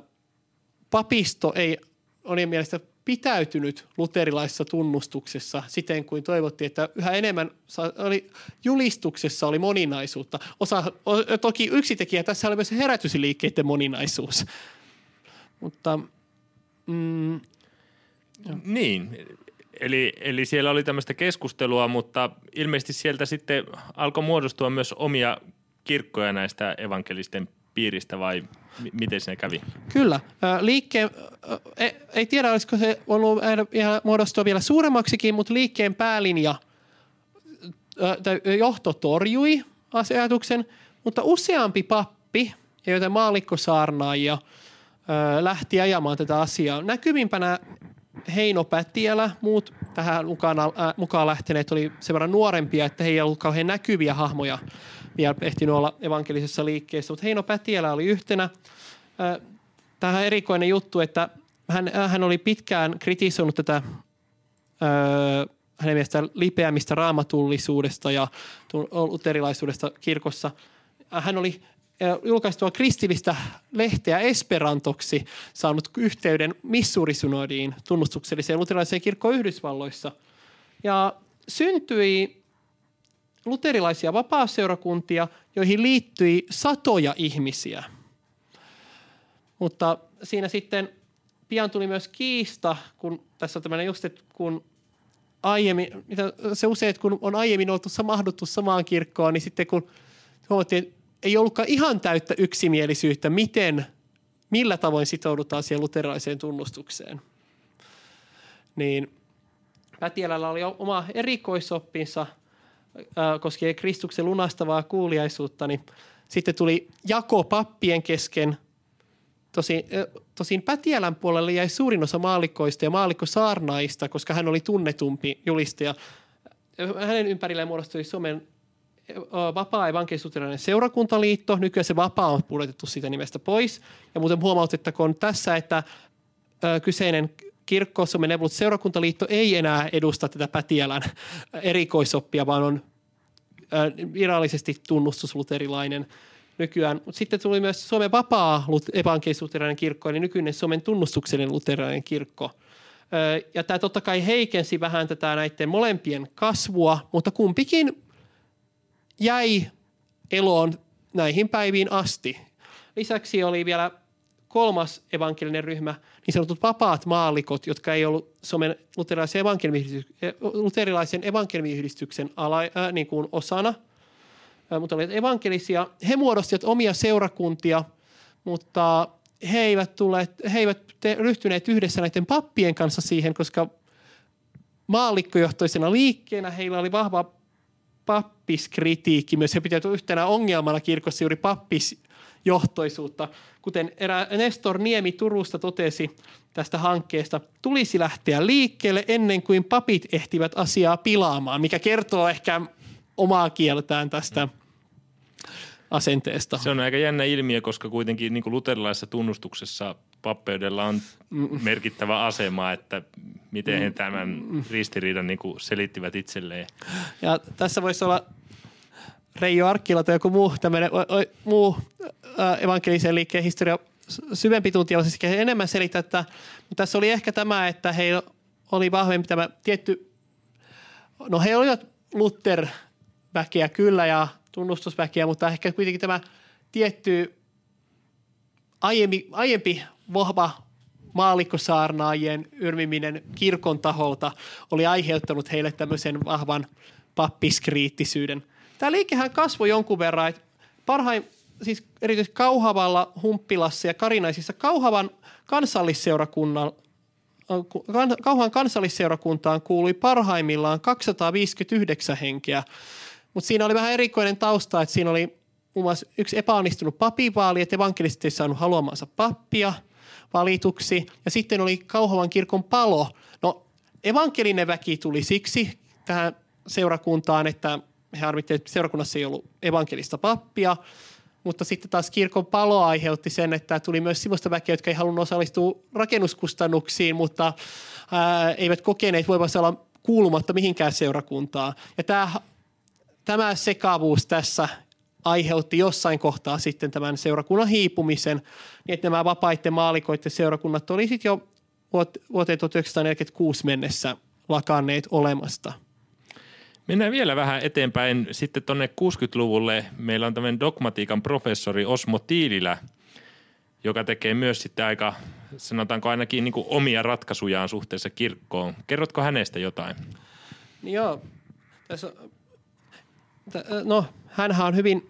papisto 0.89 1.53
ei 1.55 1.77
oli 2.23 2.45
mielestä 2.45 2.79
pitäytynyt 3.05 3.87
luterilaisessa 3.97 4.65
tunnustuksessa 4.65 5.63
siten 5.67 6.05
kuin 6.05 6.23
toivottiin, 6.23 6.65
että 6.65 6.89
yhä 6.95 7.11
enemmän 7.11 7.51
oli, 7.97 8.29
julistuksessa 8.63 9.47
oli 9.47 9.59
moninaisuutta. 9.59 10.39
Osa, 10.59 10.83
toki 11.41 11.69
yksi 11.71 11.95
tekijä 11.95 12.23
tässä 12.23 12.47
oli 12.47 12.55
myös 12.55 12.71
herätysliikkeiden 12.71 13.65
moninaisuus. 13.65 14.45
Mutta 15.59 15.99
mm, 16.85 17.41
niin, 18.63 19.17
eli, 19.79 20.13
eli 20.19 20.45
siellä 20.45 20.71
oli 20.71 20.83
tämmöistä 20.83 21.13
keskustelua, 21.13 21.87
mutta 21.87 22.29
ilmeisesti 22.55 22.93
sieltä 22.93 23.25
sitten 23.25 23.65
alkoi 23.95 24.23
muodostua 24.23 24.69
myös 24.69 24.93
omia 24.93 25.37
kirkkoja 25.83 26.33
näistä 26.33 26.75
evankelisten 26.77 27.47
piiristä 27.73 28.19
vai 28.19 28.43
miten 28.93 29.21
se 29.21 29.35
kävi? 29.35 29.61
Kyllä. 29.93 30.19
Liikkeen, 30.59 31.09
ei 32.13 32.25
tiedä 32.25 32.51
olisiko 32.51 32.77
se 32.77 32.99
ollut 33.07 33.39
muodostua 34.03 34.45
vielä 34.45 34.59
suuremmaksikin, 34.59 35.35
mutta 35.35 35.53
liikkeen 35.53 35.95
päälinja 35.95 36.55
johto 38.59 38.93
torjui 38.93 39.63
ajatuksen, 39.93 40.65
mutta 41.03 41.21
useampi 41.23 41.83
pappi, 41.83 42.53
joten 42.87 43.11
maallikkosaarnaajia, 43.11 44.37
lähti 45.41 45.81
ajamaan 45.81 46.17
tätä 46.17 46.39
asiaa. 46.39 46.81
Näkyvimpänä 46.81 47.59
Heino 48.35 48.63
Pätiälä, 48.63 49.31
muut 49.41 49.73
tähän 49.93 50.25
mukaan, 50.25 50.59
äh, 50.59 50.69
mukaan 50.97 51.27
lähteneet 51.27 51.71
oli 51.71 51.91
sen 51.99 52.13
verran 52.13 52.31
nuorempia, 52.31 52.85
että 52.85 53.03
he 53.03 53.09
ei 53.09 53.21
ollut 53.21 53.39
kauhean 53.39 53.67
näkyviä 53.67 54.13
hahmoja 54.13 54.59
vielä 55.17 55.35
ehtinyt 55.41 55.75
olla 55.75 55.95
evankelisessa 56.01 56.65
liikkeessä. 56.65 57.13
Mutta 57.13 57.23
Heino 57.25 57.43
Pätiälä 57.43 57.93
oli 57.93 58.05
yhtenä. 58.05 58.43
Äh, 58.43 59.47
tähän 59.99 60.25
erikoinen 60.25 60.69
juttu, 60.69 60.99
että 60.99 61.29
hän, 61.69 61.91
hän 62.07 62.23
oli 62.23 62.37
pitkään 62.37 62.99
kritisoinut 62.99 63.55
tätä 63.55 63.81
hänen 65.79 65.95
mielestään 65.95 66.29
lipeämistä 66.33 66.95
raamatullisuudesta 66.95 68.11
ja 68.11 68.27
luterilaisuudesta 68.91 69.91
kirkossa. 70.01 70.51
Hän 71.11 71.37
oli 71.37 71.61
julkaistua 72.23 72.71
kristillistä 72.71 73.35
lehteä 73.71 74.19
Esperantoksi 74.19 75.25
saanut 75.53 75.89
yhteyden 75.97 76.55
Missouri-synodiin 76.63 77.75
tunnustukselliseen 77.87 78.59
luterilaiseen 78.59 79.01
kirkkoon 79.01 79.35
Yhdysvalloissa. 79.35 80.11
Ja 80.83 81.13
syntyi 81.47 82.40
luterilaisia 83.45 84.13
vapaaseurakuntia, 84.13 85.27
joihin 85.55 85.83
liittyi 85.83 86.45
satoja 86.49 87.13
ihmisiä. 87.17 87.83
Mutta 89.59 89.97
siinä 90.23 90.47
sitten 90.47 90.89
pian 91.47 91.71
tuli 91.71 91.87
myös 91.87 92.07
kiista, 92.07 92.77
kun 92.97 93.23
tässä 93.37 93.59
on 93.59 93.63
tämmöinen 93.63 93.85
just, 93.85 94.05
että 94.05 94.21
kun 94.33 94.63
aiemmin, 95.43 96.03
mitä 96.07 96.33
se 96.53 96.67
usein, 96.67 96.89
että 96.89 97.01
kun 97.01 97.19
on 97.21 97.35
aiemmin 97.35 97.69
oltu 97.69 97.89
mahduttu 98.03 98.45
samaan 98.45 98.85
kirkkoon, 98.85 99.33
niin 99.33 99.41
sitten 99.41 99.67
kun 99.67 99.87
huomattiin, 100.49 100.83
että 100.83 100.95
ei 101.23 101.37
ollutkaan 101.37 101.67
ihan 101.67 101.99
täyttä 101.99 102.33
yksimielisyyttä, 102.37 103.29
miten, 103.29 103.85
millä 104.49 104.77
tavoin 104.77 105.05
sitoudutaan 105.05 105.63
siihen 105.63 105.81
luterilaiseen 105.81 106.37
tunnustukseen. 106.37 107.21
Niin 108.75 109.11
Pätielällä 109.99 110.49
oli 110.49 110.63
oma 110.63 111.05
erikoisoppinsa 111.13 112.25
koskien 113.41 113.75
Kristuksen 113.75 114.25
lunastavaa 114.25 114.83
kuuliaisuutta, 114.83 115.67
niin 115.67 115.85
sitten 116.27 116.55
tuli 116.55 116.87
jako 117.07 117.43
pappien 117.43 118.03
kesken. 118.03 118.57
Tosin, 119.51 119.85
tosin 120.35 120.61
Pätiälän 120.61 121.15
puolelle 121.15 121.51
jäi 121.51 121.69
suurin 121.69 122.03
osa 122.03 122.19
maallikkoista 122.19 122.85
ja 122.85 122.89
maallikkosaarnaista, 122.89 124.09
koska 124.09 124.33
hän 124.33 124.47
oli 124.47 124.59
tunnetumpi 124.59 125.41
julistaja. 125.45 125.95
Hänen 126.99 127.27
ympärilleen 127.27 127.67
muodostui 127.67 128.03
Suomen 128.03 128.47
vapaa 129.55 129.87
evankelisuutelainen 129.87 130.59
seurakuntaliitto. 130.59 131.55
Nykyään 131.55 131.85
se 131.85 131.95
vapaa 131.95 132.31
on 132.31 132.43
pudotettu 132.43 132.85
siitä 132.85 133.09
nimestä 133.09 133.39
pois. 133.39 133.81
Ja 134.15 134.19
muuten 134.19 134.41
huomautettakoon 134.41 135.15
tässä, 135.15 135.55
että 135.55 135.83
kyseinen 136.83 137.29
kirkko, 137.71 138.05
Suomen 138.05 138.31
Evolut 138.31 138.51
seurakuntaliitto 138.51 139.25
ei 139.29 139.55
enää 139.55 139.89
edusta 139.91 140.29
tätä 140.29 140.47
Pätiälän 140.47 141.01
erikoisoppia, 141.61 142.45
vaan 142.45 142.63
on 142.63 142.83
virallisesti 144.13 144.81
tunnustusluterilainen 144.87 146.07
nykyään. 146.57 147.01
Sitten 147.11 147.39
tuli 147.39 147.59
myös 147.59 147.89
Suomen 147.89 148.11
vapaa 148.11 148.67
evankelisuutelainen 148.93 149.75
kirkko, 149.75 150.09
eli 150.09 150.19
nykyinen 150.19 150.53
Suomen 150.53 150.81
tunnustuksellinen 150.81 151.53
luterilainen 151.53 152.03
kirkko. 152.03 152.51
Ja 153.53 153.63
tämä 153.63 153.79
totta 153.79 154.01
kai 154.01 154.25
heikensi 154.25 154.79
vähän 154.79 155.07
tätä 155.07 155.35
näiden 155.35 155.69
molempien 155.69 156.27
kasvua, 156.35 157.09
mutta 157.11 157.31
kumpikin 157.31 158.03
jäi 159.19 159.67
eloon 160.31 160.73
näihin 161.13 161.49
päiviin 161.49 161.91
asti. 161.91 162.37
Lisäksi 162.95 163.43
oli 163.43 163.65
vielä 163.65 163.91
kolmas 164.51 165.01
evankelinen 165.13 165.63
ryhmä, 165.63 165.95
niin 166.27 166.33
sanotut 166.33 166.63
vapaat 166.63 167.05
maallikot, 167.05 167.67
jotka 167.67 167.93
ei 167.93 168.05
ollut 168.05 168.33
Suomen 168.41 168.75
luterilaisen 168.97 169.39
evankelmiyhdistyksen, 169.39 170.33
luterilaisen 170.41 171.27
evankelmiyhdistyksen 171.27 172.29
ala, 172.35 172.61
äh, 172.61 172.93
niin 172.93 173.07
kuin 173.07 173.27
osana, 173.31 173.73
äh, 174.73 174.79
mutta 174.79 174.95
olivat 174.95 175.15
evankelisia. 175.15 175.87
He 176.09 176.15
muodostivat 176.15 176.63
omia 176.63 176.93
seurakuntia, 176.93 177.83
mutta 178.43 179.07
he 179.51 179.59
eivät, 179.59 179.95
tulleet, 179.95 180.31
he 180.53 180.59
eivät 180.59 180.81
te, 180.99 181.15
ryhtyneet 181.19 181.67
yhdessä 181.67 182.01
näiden 182.01 182.25
pappien 182.25 182.75
kanssa 182.75 183.01
siihen, 183.01 183.33
koska 183.33 183.67
maallikkojohtoisena 184.87 185.91
liikkeenä 185.91 186.51
heillä 186.51 186.79
oli 186.79 186.91
vahva 186.91 187.31
pappiskritiikki 188.05 189.37
myös. 189.37 189.51
Se 189.51 189.61
pitää 189.61 189.79
yhtenä 189.91 190.25
ongelmana 190.25 190.79
kirkossa 190.79 191.23
juuri 191.23 191.35
pappisjohtoisuutta. 192.41 193.27
Kuten 193.61 193.91
erä 193.97 194.27
Nestor 194.37 194.77
Niemi 194.77 195.11
Turusta 195.11 195.59
totesi 195.59 196.15
tästä 196.53 196.77
hankkeesta, 196.77 197.41
tulisi 197.61 197.99
lähteä 197.99 198.45
liikkeelle 198.45 199.05
ennen 199.07 199.41
kuin 199.41 199.63
papit 199.63 200.05
ehtivät 200.11 200.51
asiaa 200.55 200.97
pilaamaan, 200.97 201.61
mikä 201.61 201.79
kertoo 201.79 202.27
ehkä 202.27 202.61
omaa 203.17 203.49
kieltään 203.49 204.09
tästä 204.09 204.47
asenteesta. 205.91 206.57
Se 206.57 206.69
on 206.69 206.79
aika 206.79 206.97
jännä 206.97 207.23
ilmiö, 207.23 207.61
koska 207.61 207.89
kuitenkin 207.89 208.33
niin 208.33 208.43
kuin 208.43 208.53
luterilaisessa 208.53 209.07
tunnustuksessa 209.07 209.95
pappeudella 210.21 210.85
on 210.85 211.01
merkittävä 211.63 212.25
asema, 212.25 212.71
että 212.71 213.01
miten 213.51 213.79
he 213.79 213.91
tämän 213.91 214.43
ristiriidan 214.71 215.27
niin 215.27 215.39
kuin 215.39 215.59
selittivät 215.59 216.15
itselleen. 216.15 216.67
Ja 217.21 217.39
tässä 217.57 217.81
voisi 217.81 218.05
olla 218.05 218.25
Reijo 219.39 219.67
Arkkila 219.67 220.03
tai 220.03 220.15
joku 220.15 220.29
muu, 220.29 220.53
tämmöinen, 220.61 220.93
o, 220.93 220.97
o, 220.97 221.23
muu 221.43 221.77
äh, 222.39 222.63
evankelisen 222.63 223.15
liikkeen 223.15 223.43
historia 223.43 223.79
syvempi 224.33 224.71
tuntija 224.71 224.99
osasi 224.99 225.17
enemmän 225.23 225.67
selittää, 225.67 225.99
että 225.99 226.25
mutta 226.69 226.83
tässä 226.83 226.97
oli 226.97 227.09
ehkä 227.09 227.31
tämä, 227.31 227.67
että 227.67 227.91
heillä 227.91 228.23
oli 228.71 228.91
vahvempi 228.91 229.27
tämä 229.27 229.49
tietty, 229.63 230.11
no 231.29 231.39
he 231.39 231.55
olivat 231.57 231.85
Luther-väkeä 232.13 233.69
kyllä 233.69 234.05
ja 234.05 234.27
tunnustusväkeä, 234.51 235.25
mutta 235.25 235.47
ehkä 235.47 235.71
kuitenkin 235.71 236.01
tämä 236.01 236.19
tietty 236.71 237.33
aiempi, 238.81 239.27
aiempi 239.31 239.83
vahva 240.13 240.51
maallikkosaarnaajien 241.13 242.47
yrmiminen 242.51 243.23
kirkon 243.35 243.79
taholta 243.79 244.31
oli 244.71 244.85
aiheuttanut 244.85 245.51
heille 245.51 245.71
tämmöisen 245.71 246.25
vahvan 246.25 246.67
pappiskriittisyyden. 247.15 248.43
Tämä 248.81 248.91
liikehän 248.91 249.31
kasvoi 249.31 249.69
jonkun 249.69 249.99
verran, 249.99 250.27
että 250.27 250.41
parhain, 250.85 251.29
siis 251.61 251.83
erityisesti 252.01 252.33
Kauhavalla, 252.33 253.11
Humppilassa 253.21 253.87
ja 253.87 253.93
Karinaisissa 253.93 254.53
Kauhavan 254.53 255.09
kansallisseurakunnan 255.45 256.71
Kauhan 258.21 258.51
kansallisseurakuntaan 258.51 259.61
kuului 259.61 259.93
parhaimmillaan 259.93 260.81
259 260.81 262.17
henkeä, 262.17 262.63
mutta 263.33 263.47
siinä 263.47 263.65
oli 263.65 263.73
vähän 263.73 263.91
erikoinen 263.91 264.37
tausta, 264.37 264.81
että 264.81 264.93
siinä 264.93 265.11
oli 265.11 265.37
muun 265.73 265.85
muassa 265.85 266.05
yksi 266.17 266.37
epäonnistunut 266.37 266.97
papivaali, 266.97 267.61
että 267.61 267.75
evankelistit 267.75 268.25
ei 268.25 268.31
saanut 268.31 268.59
haluamansa 268.59 269.07
pappia– 269.15 269.73
valituksi. 270.33 271.05
Ja 271.25 271.31
sitten 271.31 271.61
oli 271.61 271.77
Kauhavan 271.77 272.29
kirkon 272.29 272.63
palo. 272.63 273.07
No 273.41 273.65
evankelinen 274.03 274.67
väki 274.67 274.97
tuli 274.97 275.23
siksi 275.23 275.79
tähän 276.05 276.35
seurakuntaan, 276.67 277.47
että 277.47 277.79
he 278.19 278.25
arvittiin, 278.25 278.55
että 278.55 278.71
seurakunnassa 278.71 279.19
ei 279.19 279.25
ollut 279.25 279.45
evankelista 279.61 280.17
pappia. 280.17 280.77
Mutta 281.43 281.65
sitten 281.65 281.89
taas 281.89 282.11
kirkon 282.11 282.45
palo 282.45 282.83
aiheutti 282.83 283.29
sen, 283.29 283.53
että 283.53 283.79
tuli 283.79 284.01
myös 284.01 284.23
sellaista 284.23 284.49
väkeä, 284.49 284.73
jotka 284.73 284.89
ei 284.89 284.95
halunnut 284.95 285.23
osallistua 285.23 285.75
rakennuskustannuksiin, 285.93 287.15
mutta 287.15 287.53
ää, 288.11 288.51
eivät 288.53 288.81
kokeneet 288.81 289.27
voivansa 289.27 289.59
olla 289.59 289.85
kuulumatta 290.03 290.53
mihinkään 290.53 290.91
seurakuntaan. 290.91 291.73
Ja 291.97 292.03
tämä, 292.03 292.31
tämä 293.25 293.55
sekavuus 293.55 294.25
tässä 294.25 294.67
aiheutti 295.25 295.77
jossain 295.77 296.19
kohtaa 296.19 296.59
sitten 296.59 296.91
tämän 296.91 297.17
seurakunnan 297.17 297.67
hiipumisen, 297.67 298.37
niin 298.87 298.93
että 298.93 299.09
nämä 299.09 299.25
vapaiden 299.25 299.73
maalikoiden 299.73 300.31
seurakunnat 300.31 300.91
oli 300.91 301.09
jo 301.23 301.47
vuoteen 302.33 302.59
1946 302.59 303.65
mennessä 303.65 304.17
lakanneet 304.49 305.07
olemasta. 305.11 305.73
Mennään 306.87 307.11
vielä 307.11 307.35
vähän 307.35 307.61
eteenpäin 307.61 308.27
sitten 308.31 308.63
tuonne 308.63 308.89
60-luvulle. 309.01 309.85
Meillä 309.97 310.27
on 310.27 310.33
tämmöinen 310.33 310.59
dogmatiikan 310.59 311.21
professori 311.21 311.85
Osmo 311.85 312.19
Tiililä, 312.19 312.77
joka 313.83 314.03
tekee 314.03 314.33
myös 314.33 314.61
sitten 314.61 314.85
aika, 314.85 315.13
sanotaanko 315.57 316.09
ainakin 316.09 316.43
niin 316.43 316.53
omia 316.55 317.03
ratkaisujaan 317.03 317.69
suhteessa 317.69 318.09
kirkkoon. 318.09 318.75
Kerrotko 318.87 319.21
hänestä 319.21 319.59
jotain? 319.59 319.95
Niin 320.81 320.93
joo, 320.93 321.21
tässä, 321.87 322.13
no 323.83 324.05
hänhän 324.27 324.67
on 324.67 324.75
hyvin 324.75 325.09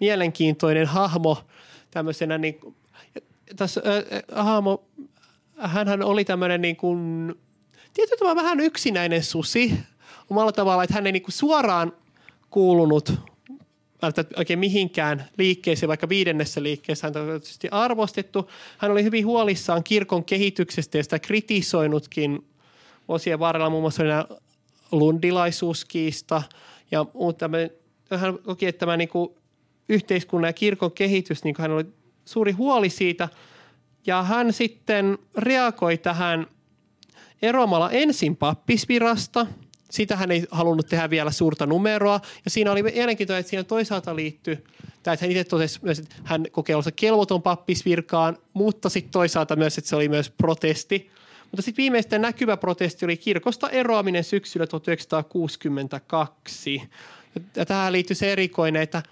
mielenkiintoinen 0.00 0.86
hahmo 0.86 1.44
tämmöisenä 1.90 2.38
niin, 2.38 2.60
tässä 3.56 3.82
äh, 3.86 4.44
hahmo, 4.44 4.84
hänhän 5.58 6.02
oli 6.02 6.24
tämmöinen 6.24 6.62
niin 6.62 6.76
kuin, 6.76 7.34
tietyllä 7.94 8.36
vähän 8.36 8.60
yksinäinen 8.60 9.24
susi 9.24 9.78
omalla 10.30 10.52
tavalla, 10.52 10.82
että 10.82 10.94
hän 10.94 11.06
ei 11.06 11.12
niin 11.12 11.22
kuin 11.22 11.32
suoraan 11.32 11.92
kuulunut 12.50 13.12
oikein 14.36 14.58
mihinkään 14.58 15.28
liikkeeseen, 15.38 15.88
vaikka 15.88 16.08
viidennessä 16.08 16.62
liikkeessä 16.62 17.06
hän 17.06 17.22
on 17.22 17.26
tietysti 17.26 17.68
arvostettu. 17.70 18.50
Hän 18.78 18.90
oli 18.90 19.04
hyvin 19.04 19.26
huolissaan 19.26 19.84
kirkon 19.84 20.24
kehityksestä 20.24 20.98
ja 20.98 21.02
sitä 21.02 21.18
kritisoinutkin 21.18 22.46
vuosien 23.08 23.38
varrella 23.38 23.70
muun 23.70 23.82
muassa 23.82 24.02
lundilaisuuskiista 24.92 26.42
ja 26.90 27.06
muuta. 27.14 27.50
Hän 28.10 28.38
koki, 28.38 28.66
että 28.66 28.78
tämä 28.78 28.96
niin 28.96 29.10
yhteiskunnan 29.88 30.48
ja 30.48 30.52
kirkon 30.52 30.92
kehitys, 30.92 31.44
niin 31.44 31.54
hän 31.58 31.70
oli 31.70 31.86
suuri 32.24 32.52
huoli 32.52 32.90
siitä. 32.90 33.28
Ja 34.06 34.22
hän 34.22 34.52
sitten 34.52 35.18
reagoi 35.36 35.98
tähän 35.98 36.46
eroamalla 37.42 37.90
ensin 37.90 38.36
pappisvirasta. 38.36 39.46
Sitä 39.90 40.16
hän 40.16 40.30
ei 40.30 40.46
halunnut 40.50 40.86
tehdä 40.86 41.10
vielä 41.10 41.30
suurta 41.30 41.66
numeroa. 41.66 42.20
Ja 42.44 42.50
siinä 42.50 42.72
oli 42.72 42.82
mielenkiintoista, 42.82 43.38
että 43.38 43.50
siinä 43.50 43.64
toisaalta 43.64 44.16
liittyi, 44.16 44.64
tai 45.02 45.14
että 45.14 45.26
hän 45.26 45.30
itse 45.30 45.44
totesi 45.44 45.78
myös, 45.82 45.98
että 45.98 46.14
hän 46.24 46.46
kokee 46.50 46.76
olla 46.76 46.90
kelvoton 46.96 47.42
pappisvirkaan, 47.42 48.38
mutta 48.52 48.88
sitten 48.88 49.12
toisaalta 49.12 49.56
myös, 49.56 49.78
että 49.78 49.90
se 49.90 49.96
oli 49.96 50.08
myös 50.08 50.30
protesti. 50.30 51.10
Mutta 51.50 51.62
sitten 51.62 51.82
viimeisten 51.82 52.22
näkyvä 52.22 52.56
protesti 52.56 53.04
oli 53.04 53.16
kirkosta 53.16 53.70
eroaminen 53.70 54.24
syksyllä 54.24 54.66
1962. 54.66 56.82
Ja 57.56 57.66
tähän 57.66 57.92
liittyy 57.92 58.16
se 58.16 58.32
erikoinen, 58.32 58.82
että 58.82 59.02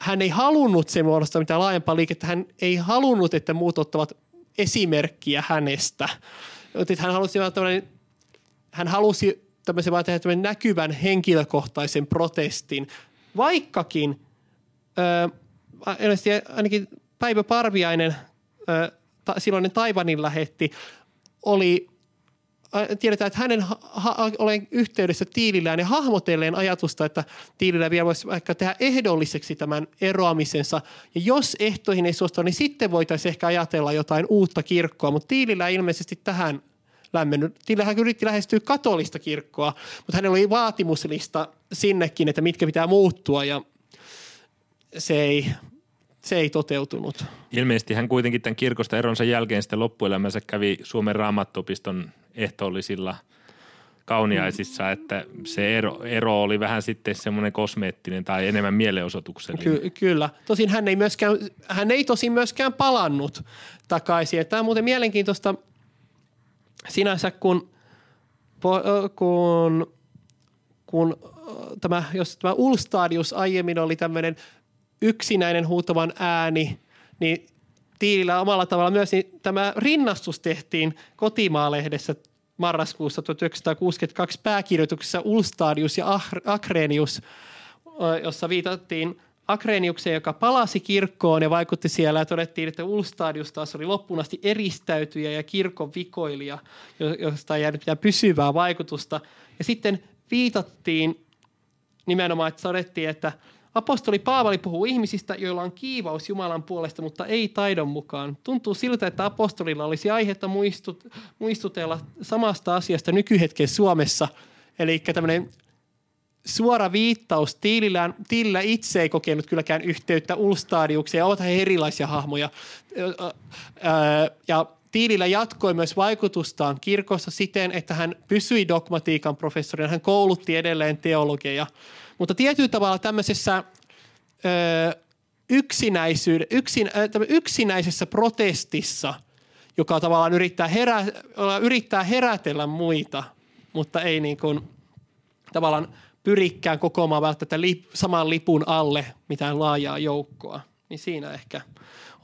hän 0.00 0.22
ei 0.22 0.28
halunnut 0.28 0.88
se 0.88 1.02
muodostaa 1.02 1.40
mitään 1.40 1.60
laajempaa 1.60 1.96
liikettä. 1.96 2.26
Hän 2.26 2.46
ei 2.60 2.76
halunnut, 2.76 3.34
että 3.34 3.54
muut 3.54 3.78
ottavat 3.78 4.12
esimerkkiä 4.58 5.44
hänestä. 5.48 6.08
Hän 6.98 7.12
halusi, 7.12 7.38
hän 8.70 8.88
halusi 8.88 9.47
tämmöisen 9.68 9.92
vaan 9.92 10.04
tehdä 10.04 10.18
tämmöisen 10.18 10.42
näkyvän 10.42 10.90
henkilökohtaisen 10.90 12.06
protestin, 12.06 12.88
vaikkakin 13.36 14.20
äh, 14.98 16.46
ainakin 16.56 16.88
Päivä 17.18 17.44
Parviainen, 17.44 18.14
äh, 18.68 18.90
ta, 19.24 19.34
silloinen 19.38 19.70
Taivanin 19.70 20.22
lähetti, 20.22 20.70
oli 21.42 21.88
tiedetään, 22.98 23.26
että 23.26 23.38
hänen 23.38 23.60
ha- 23.60 23.78
ha- 23.80 24.30
olen 24.38 24.68
yhteydessä 24.70 25.24
Tiililään 25.34 25.78
ja 25.78 25.86
hahmotelleen 25.86 26.54
ajatusta, 26.54 27.04
että 27.04 27.24
Tiililä 27.58 27.90
vielä 27.90 28.06
voisi 28.06 28.26
vaikka 28.26 28.54
tehdä 28.54 28.76
ehdolliseksi 28.80 29.56
tämän 29.56 29.86
eroamisensa. 30.00 30.80
Ja 31.14 31.20
jos 31.24 31.56
ehtoihin 31.60 32.06
ei 32.06 32.12
suostu, 32.12 32.42
niin 32.42 32.54
sitten 32.54 32.90
voitaisiin 32.90 33.30
ehkä 33.30 33.46
ajatella 33.46 33.92
jotain 33.92 34.26
uutta 34.28 34.62
kirkkoa, 34.62 35.10
mutta 35.10 35.28
Tiililä 35.28 35.68
ilmeisesti 35.68 36.20
tähän 36.24 36.62
lämmennyt. 37.12 37.58
Tiilillähän 37.66 37.98
yritti 37.98 38.26
lähestyä 38.26 38.60
katolista 38.60 39.18
kirkkoa, 39.18 39.74
mutta 39.96 40.16
hänellä 40.16 40.34
oli 40.34 40.50
vaatimuslista 40.50 41.48
sinnekin, 41.72 42.28
että 42.28 42.40
mitkä 42.40 42.66
pitää 42.66 42.86
muuttua 42.86 43.44
ja 43.44 43.62
se 44.98 45.22
ei 45.22 45.46
se 46.24 46.36
ei 46.36 46.50
toteutunut. 46.50 47.24
Ilmeisesti 47.52 47.94
hän 47.94 48.08
kuitenkin 48.08 48.40
tämän 48.40 48.56
kirkosta 48.56 48.98
eronsa 48.98 49.24
jälkeen 49.24 49.62
sitten 49.62 49.78
loppuelämänsä 49.78 50.40
kävi 50.46 50.78
Suomen 50.82 51.16
raamattopiston 51.16 52.10
ehtoollisilla 52.34 53.16
kauniaisissa, 54.04 54.82
mm. 54.82 54.92
että 54.92 55.24
se 55.44 55.78
ero, 55.78 56.02
ero 56.04 56.42
oli 56.42 56.60
vähän 56.60 56.82
sitten 56.82 57.14
semmoinen 57.14 57.52
kosmeettinen 57.52 58.24
tai 58.24 58.48
enemmän 58.48 58.74
mielenosoituksellinen. 58.74 59.80
Ky- 59.80 59.90
kyllä. 59.90 60.30
Tosin 60.46 60.68
hän 60.68 60.88
ei, 60.88 60.96
myöskään, 60.96 61.38
hän 61.68 61.90
ei 61.90 62.04
tosin 62.04 62.32
myöskään 62.32 62.72
palannut 62.72 63.44
takaisin. 63.88 64.46
Tämä 64.46 64.60
on 64.60 64.64
muuten 64.64 64.84
mielenkiintoista 64.84 65.54
sinänsä, 66.88 67.30
kun, 67.30 67.70
kun, 69.16 69.92
kun 70.86 71.16
tämä, 71.80 72.04
jos 72.14 72.36
tämä 72.36 72.52
Ulstadius 72.52 73.32
aiemmin 73.32 73.78
oli 73.78 73.96
tämmöinen– 73.96 74.36
yksinäinen 75.02 75.68
huutavan 75.68 76.12
ääni, 76.18 76.78
niin 77.20 77.46
Tiilillä 77.98 78.40
omalla 78.40 78.66
tavalla 78.66 78.90
myös 78.90 79.12
niin 79.12 79.40
tämä 79.42 79.72
rinnastus 79.76 80.40
tehtiin 80.40 80.94
Kotimaalehdessä 81.16 82.14
marraskuussa 82.56 83.22
1962 83.22 84.40
pääkirjoituksessa 84.42 85.20
Ulstadius 85.24 85.98
ja 85.98 86.20
Akrenius, 86.44 87.22
jossa 88.24 88.48
viitattiin 88.48 89.20
Akreniukseen, 89.48 90.14
joka 90.14 90.32
palasi 90.32 90.80
kirkkoon 90.80 91.42
ja 91.42 91.50
vaikutti 91.50 91.88
siellä 91.88 92.18
ja 92.18 92.26
todettiin, 92.26 92.68
että 92.68 92.84
Ulstadius 92.84 93.52
taas 93.52 93.74
oli 93.74 93.86
loppuun 93.86 94.20
asti 94.20 94.40
eristäytyjä 94.42 95.30
ja 95.30 95.42
kirkon 95.42 95.92
vikoilija, 95.94 96.58
josta 97.18 97.56
ei 97.56 97.62
jäänyt 97.62 97.80
mitään 97.80 97.98
pysyvää 97.98 98.54
vaikutusta. 98.54 99.20
Ja 99.58 99.64
sitten 99.64 100.02
viitattiin 100.30 101.26
nimenomaan, 102.06 102.48
että 102.48 102.62
todettiin, 102.62 103.08
että– 103.08 103.32
Apostoli 103.78 104.18
Paavali 104.18 104.58
puhuu 104.58 104.84
ihmisistä, 104.84 105.34
joilla 105.34 105.62
on 105.62 105.72
kiivaus 105.72 106.28
Jumalan 106.28 106.62
puolesta, 106.62 107.02
mutta 107.02 107.26
ei 107.26 107.48
taidon 107.48 107.88
mukaan. 107.88 108.38
Tuntuu 108.44 108.74
siltä, 108.74 109.06
että 109.06 109.24
apostolilla 109.24 109.84
olisi 109.84 110.10
aihetta 110.10 110.48
muistut, 110.48 111.06
muistutella 111.38 112.00
samasta 112.22 112.76
asiasta 112.76 113.12
nykyhetken 113.12 113.68
Suomessa. 113.68 114.28
Eli 114.78 114.98
tämmöinen 114.98 115.50
suora 116.48 116.92
viittaus 116.92 117.54
Tiilillä, 117.54 118.10
Tiilillä 118.28 118.60
itse 118.60 119.02
ei 119.02 119.08
kokenut 119.08 119.46
kylläkään 119.46 119.82
yhteyttä 119.82 120.34
Ulstadiukseen, 120.34 121.24
ovat 121.24 121.40
he 121.40 121.62
erilaisia 121.62 122.06
hahmoja. 122.06 122.50
Ja 124.48 124.66
Tiilillä 124.90 125.26
jatkoi 125.26 125.74
myös 125.74 125.96
vaikutustaan 125.96 126.80
kirkossa 126.80 127.30
siten, 127.30 127.72
että 127.72 127.94
hän 127.94 128.14
pysyi 128.28 128.68
dogmatiikan 128.68 129.36
professorina, 129.36 129.88
hän 129.88 130.00
koulutti 130.00 130.56
edelleen 130.56 130.96
teologeja– 130.96 131.66
mutta 132.18 132.34
tietyllä 132.34 132.68
tavalla 132.68 132.98
tämmöisessä 132.98 133.64
ö, 134.44 134.98
yksin, 135.50 135.94
yksinäisessä 137.28 138.06
protestissa, 138.06 139.14
joka 139.76 140.00
tavallaan 140.00 140.32
yrittää, 140.32 140.68
herä, 140.68 141.04
yrittää 141.60 142.04
herätellä 142.04 142.66
muita, 142.66 143.24
mutta 143.72 144.02
ei 144.02 144.20
niin 144.20 144.36
kuin, 144.36 144.60
tavallaan 145.52 145.88
pyrikään 146.28 146.78
kokoamaan 146.78 147.22
välttämättä 147.22 147.60
lip, 147.60 147.84
saman 147.94 148.30
lipun 148.30 148.62
alle 148.66 149.06
mitään 149.28 149.58
laajaa 149.58 149.98
joukkoa. 149.98 150.60
Niin 150.88 150.98
siinä 150.98 151.32
ehkä 151.32 151.60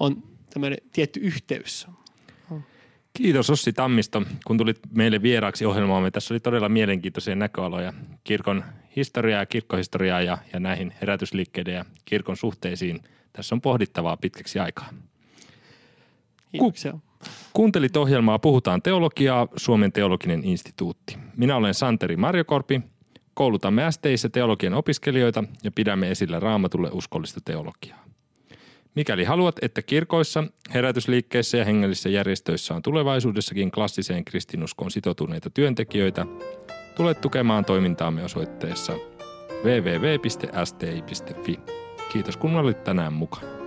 on 0.01 0.23
tämmöinen 0.51 0.79
tietty 0.93 1.21
yhteys. 1.21 1.87
Kiitos 3.13 3.51
Ossi 3.51 3.73
Tammisto, 3.73 4.23
kun 4.47 4.59
tulit 4.59 4.79
meille 4.91 5.23
vieraaksi 5.23 5.67
ohjelmaamme. 5.67 6.11
Tässä 6.11 6.35
oli 6.35 6.41
todella 6.41 6.69
mielenkiintoisia 6.69 7.35
näköaloja 7.35 7.93
kirkon 8.25 8.65
historiaa 8.97 9.41
ja 9.41 9.47
kirkkohistoriaa 9.47 10.23
ja, 10.23 10.39
ja 10.53 10.61
näihin 10.61 10.95
herätysliikkeiden 11.01 11.75
ja 11.75 11.85
kirkon 12.05 12.37
suhteisiin. 12.37 13.01
Tässä 13.33 13.55
on 13.55 13.61
pohdittavaa 13.61 14.17
pitkäksi 14.17 14.59
aikaa. 14.59 14.89
Kiitoksia. 16.53 16.99
kuuntelit 17.53 17.97
ohjelmaa 17.97 18.39
Puhutaan 18.39 18.83
teologiaa, 18.83 19.49
Suomen 19.57 19.93
teologinen 19.93 20.45
instituutti. 20.45 21.17
Minä 21.37 21.57
olen 21.57 21.75
Santeri 21.75 22.17
Marjokorpi. 22.17 22.83
Koulutamme 23.35 23.93
STIssä 23.93 24.29
teologian 24.29 24.75
opiskelijoita 24.75 25.45
ja 25.65 25.71
pidämme 25.71 26.11
esillä 26.11 26.41
raamatulle 26.41 26.91
uskollista 26.93 27.41
teologiaa. 27.45 28.05
Mikäli 28.95 29.25
haluat, 29.25 29.57
että 29.63 29.83
kirkoissa, 29.83 30.45
herätysliikkeissä 30.75 31.59
ja 31.59 31.65
hengellisissä 31.65 32.09
järjestöissä 32.09 32.75
on 32.75 32.83
tulevaisuudessakin 32.83 33.71
klassiseen 33.71 34.25
kristinuskoon 34.25 34.91
sitoutuneita 34.91 35.51
työntekijöitä, 35.51 36.27
tule 36.97 37.15
tukemaan 37.15 37.65
toimintaamme 37.65 38.25
osoitteessa 38.25 38.93
www.sti.fi. 39.65 41.61
Kiitos 42.13 42.37
kun 42.37 42.57
olit 42.57 42.85
tänään 42.85 43.13
mukana. 43.13 43.64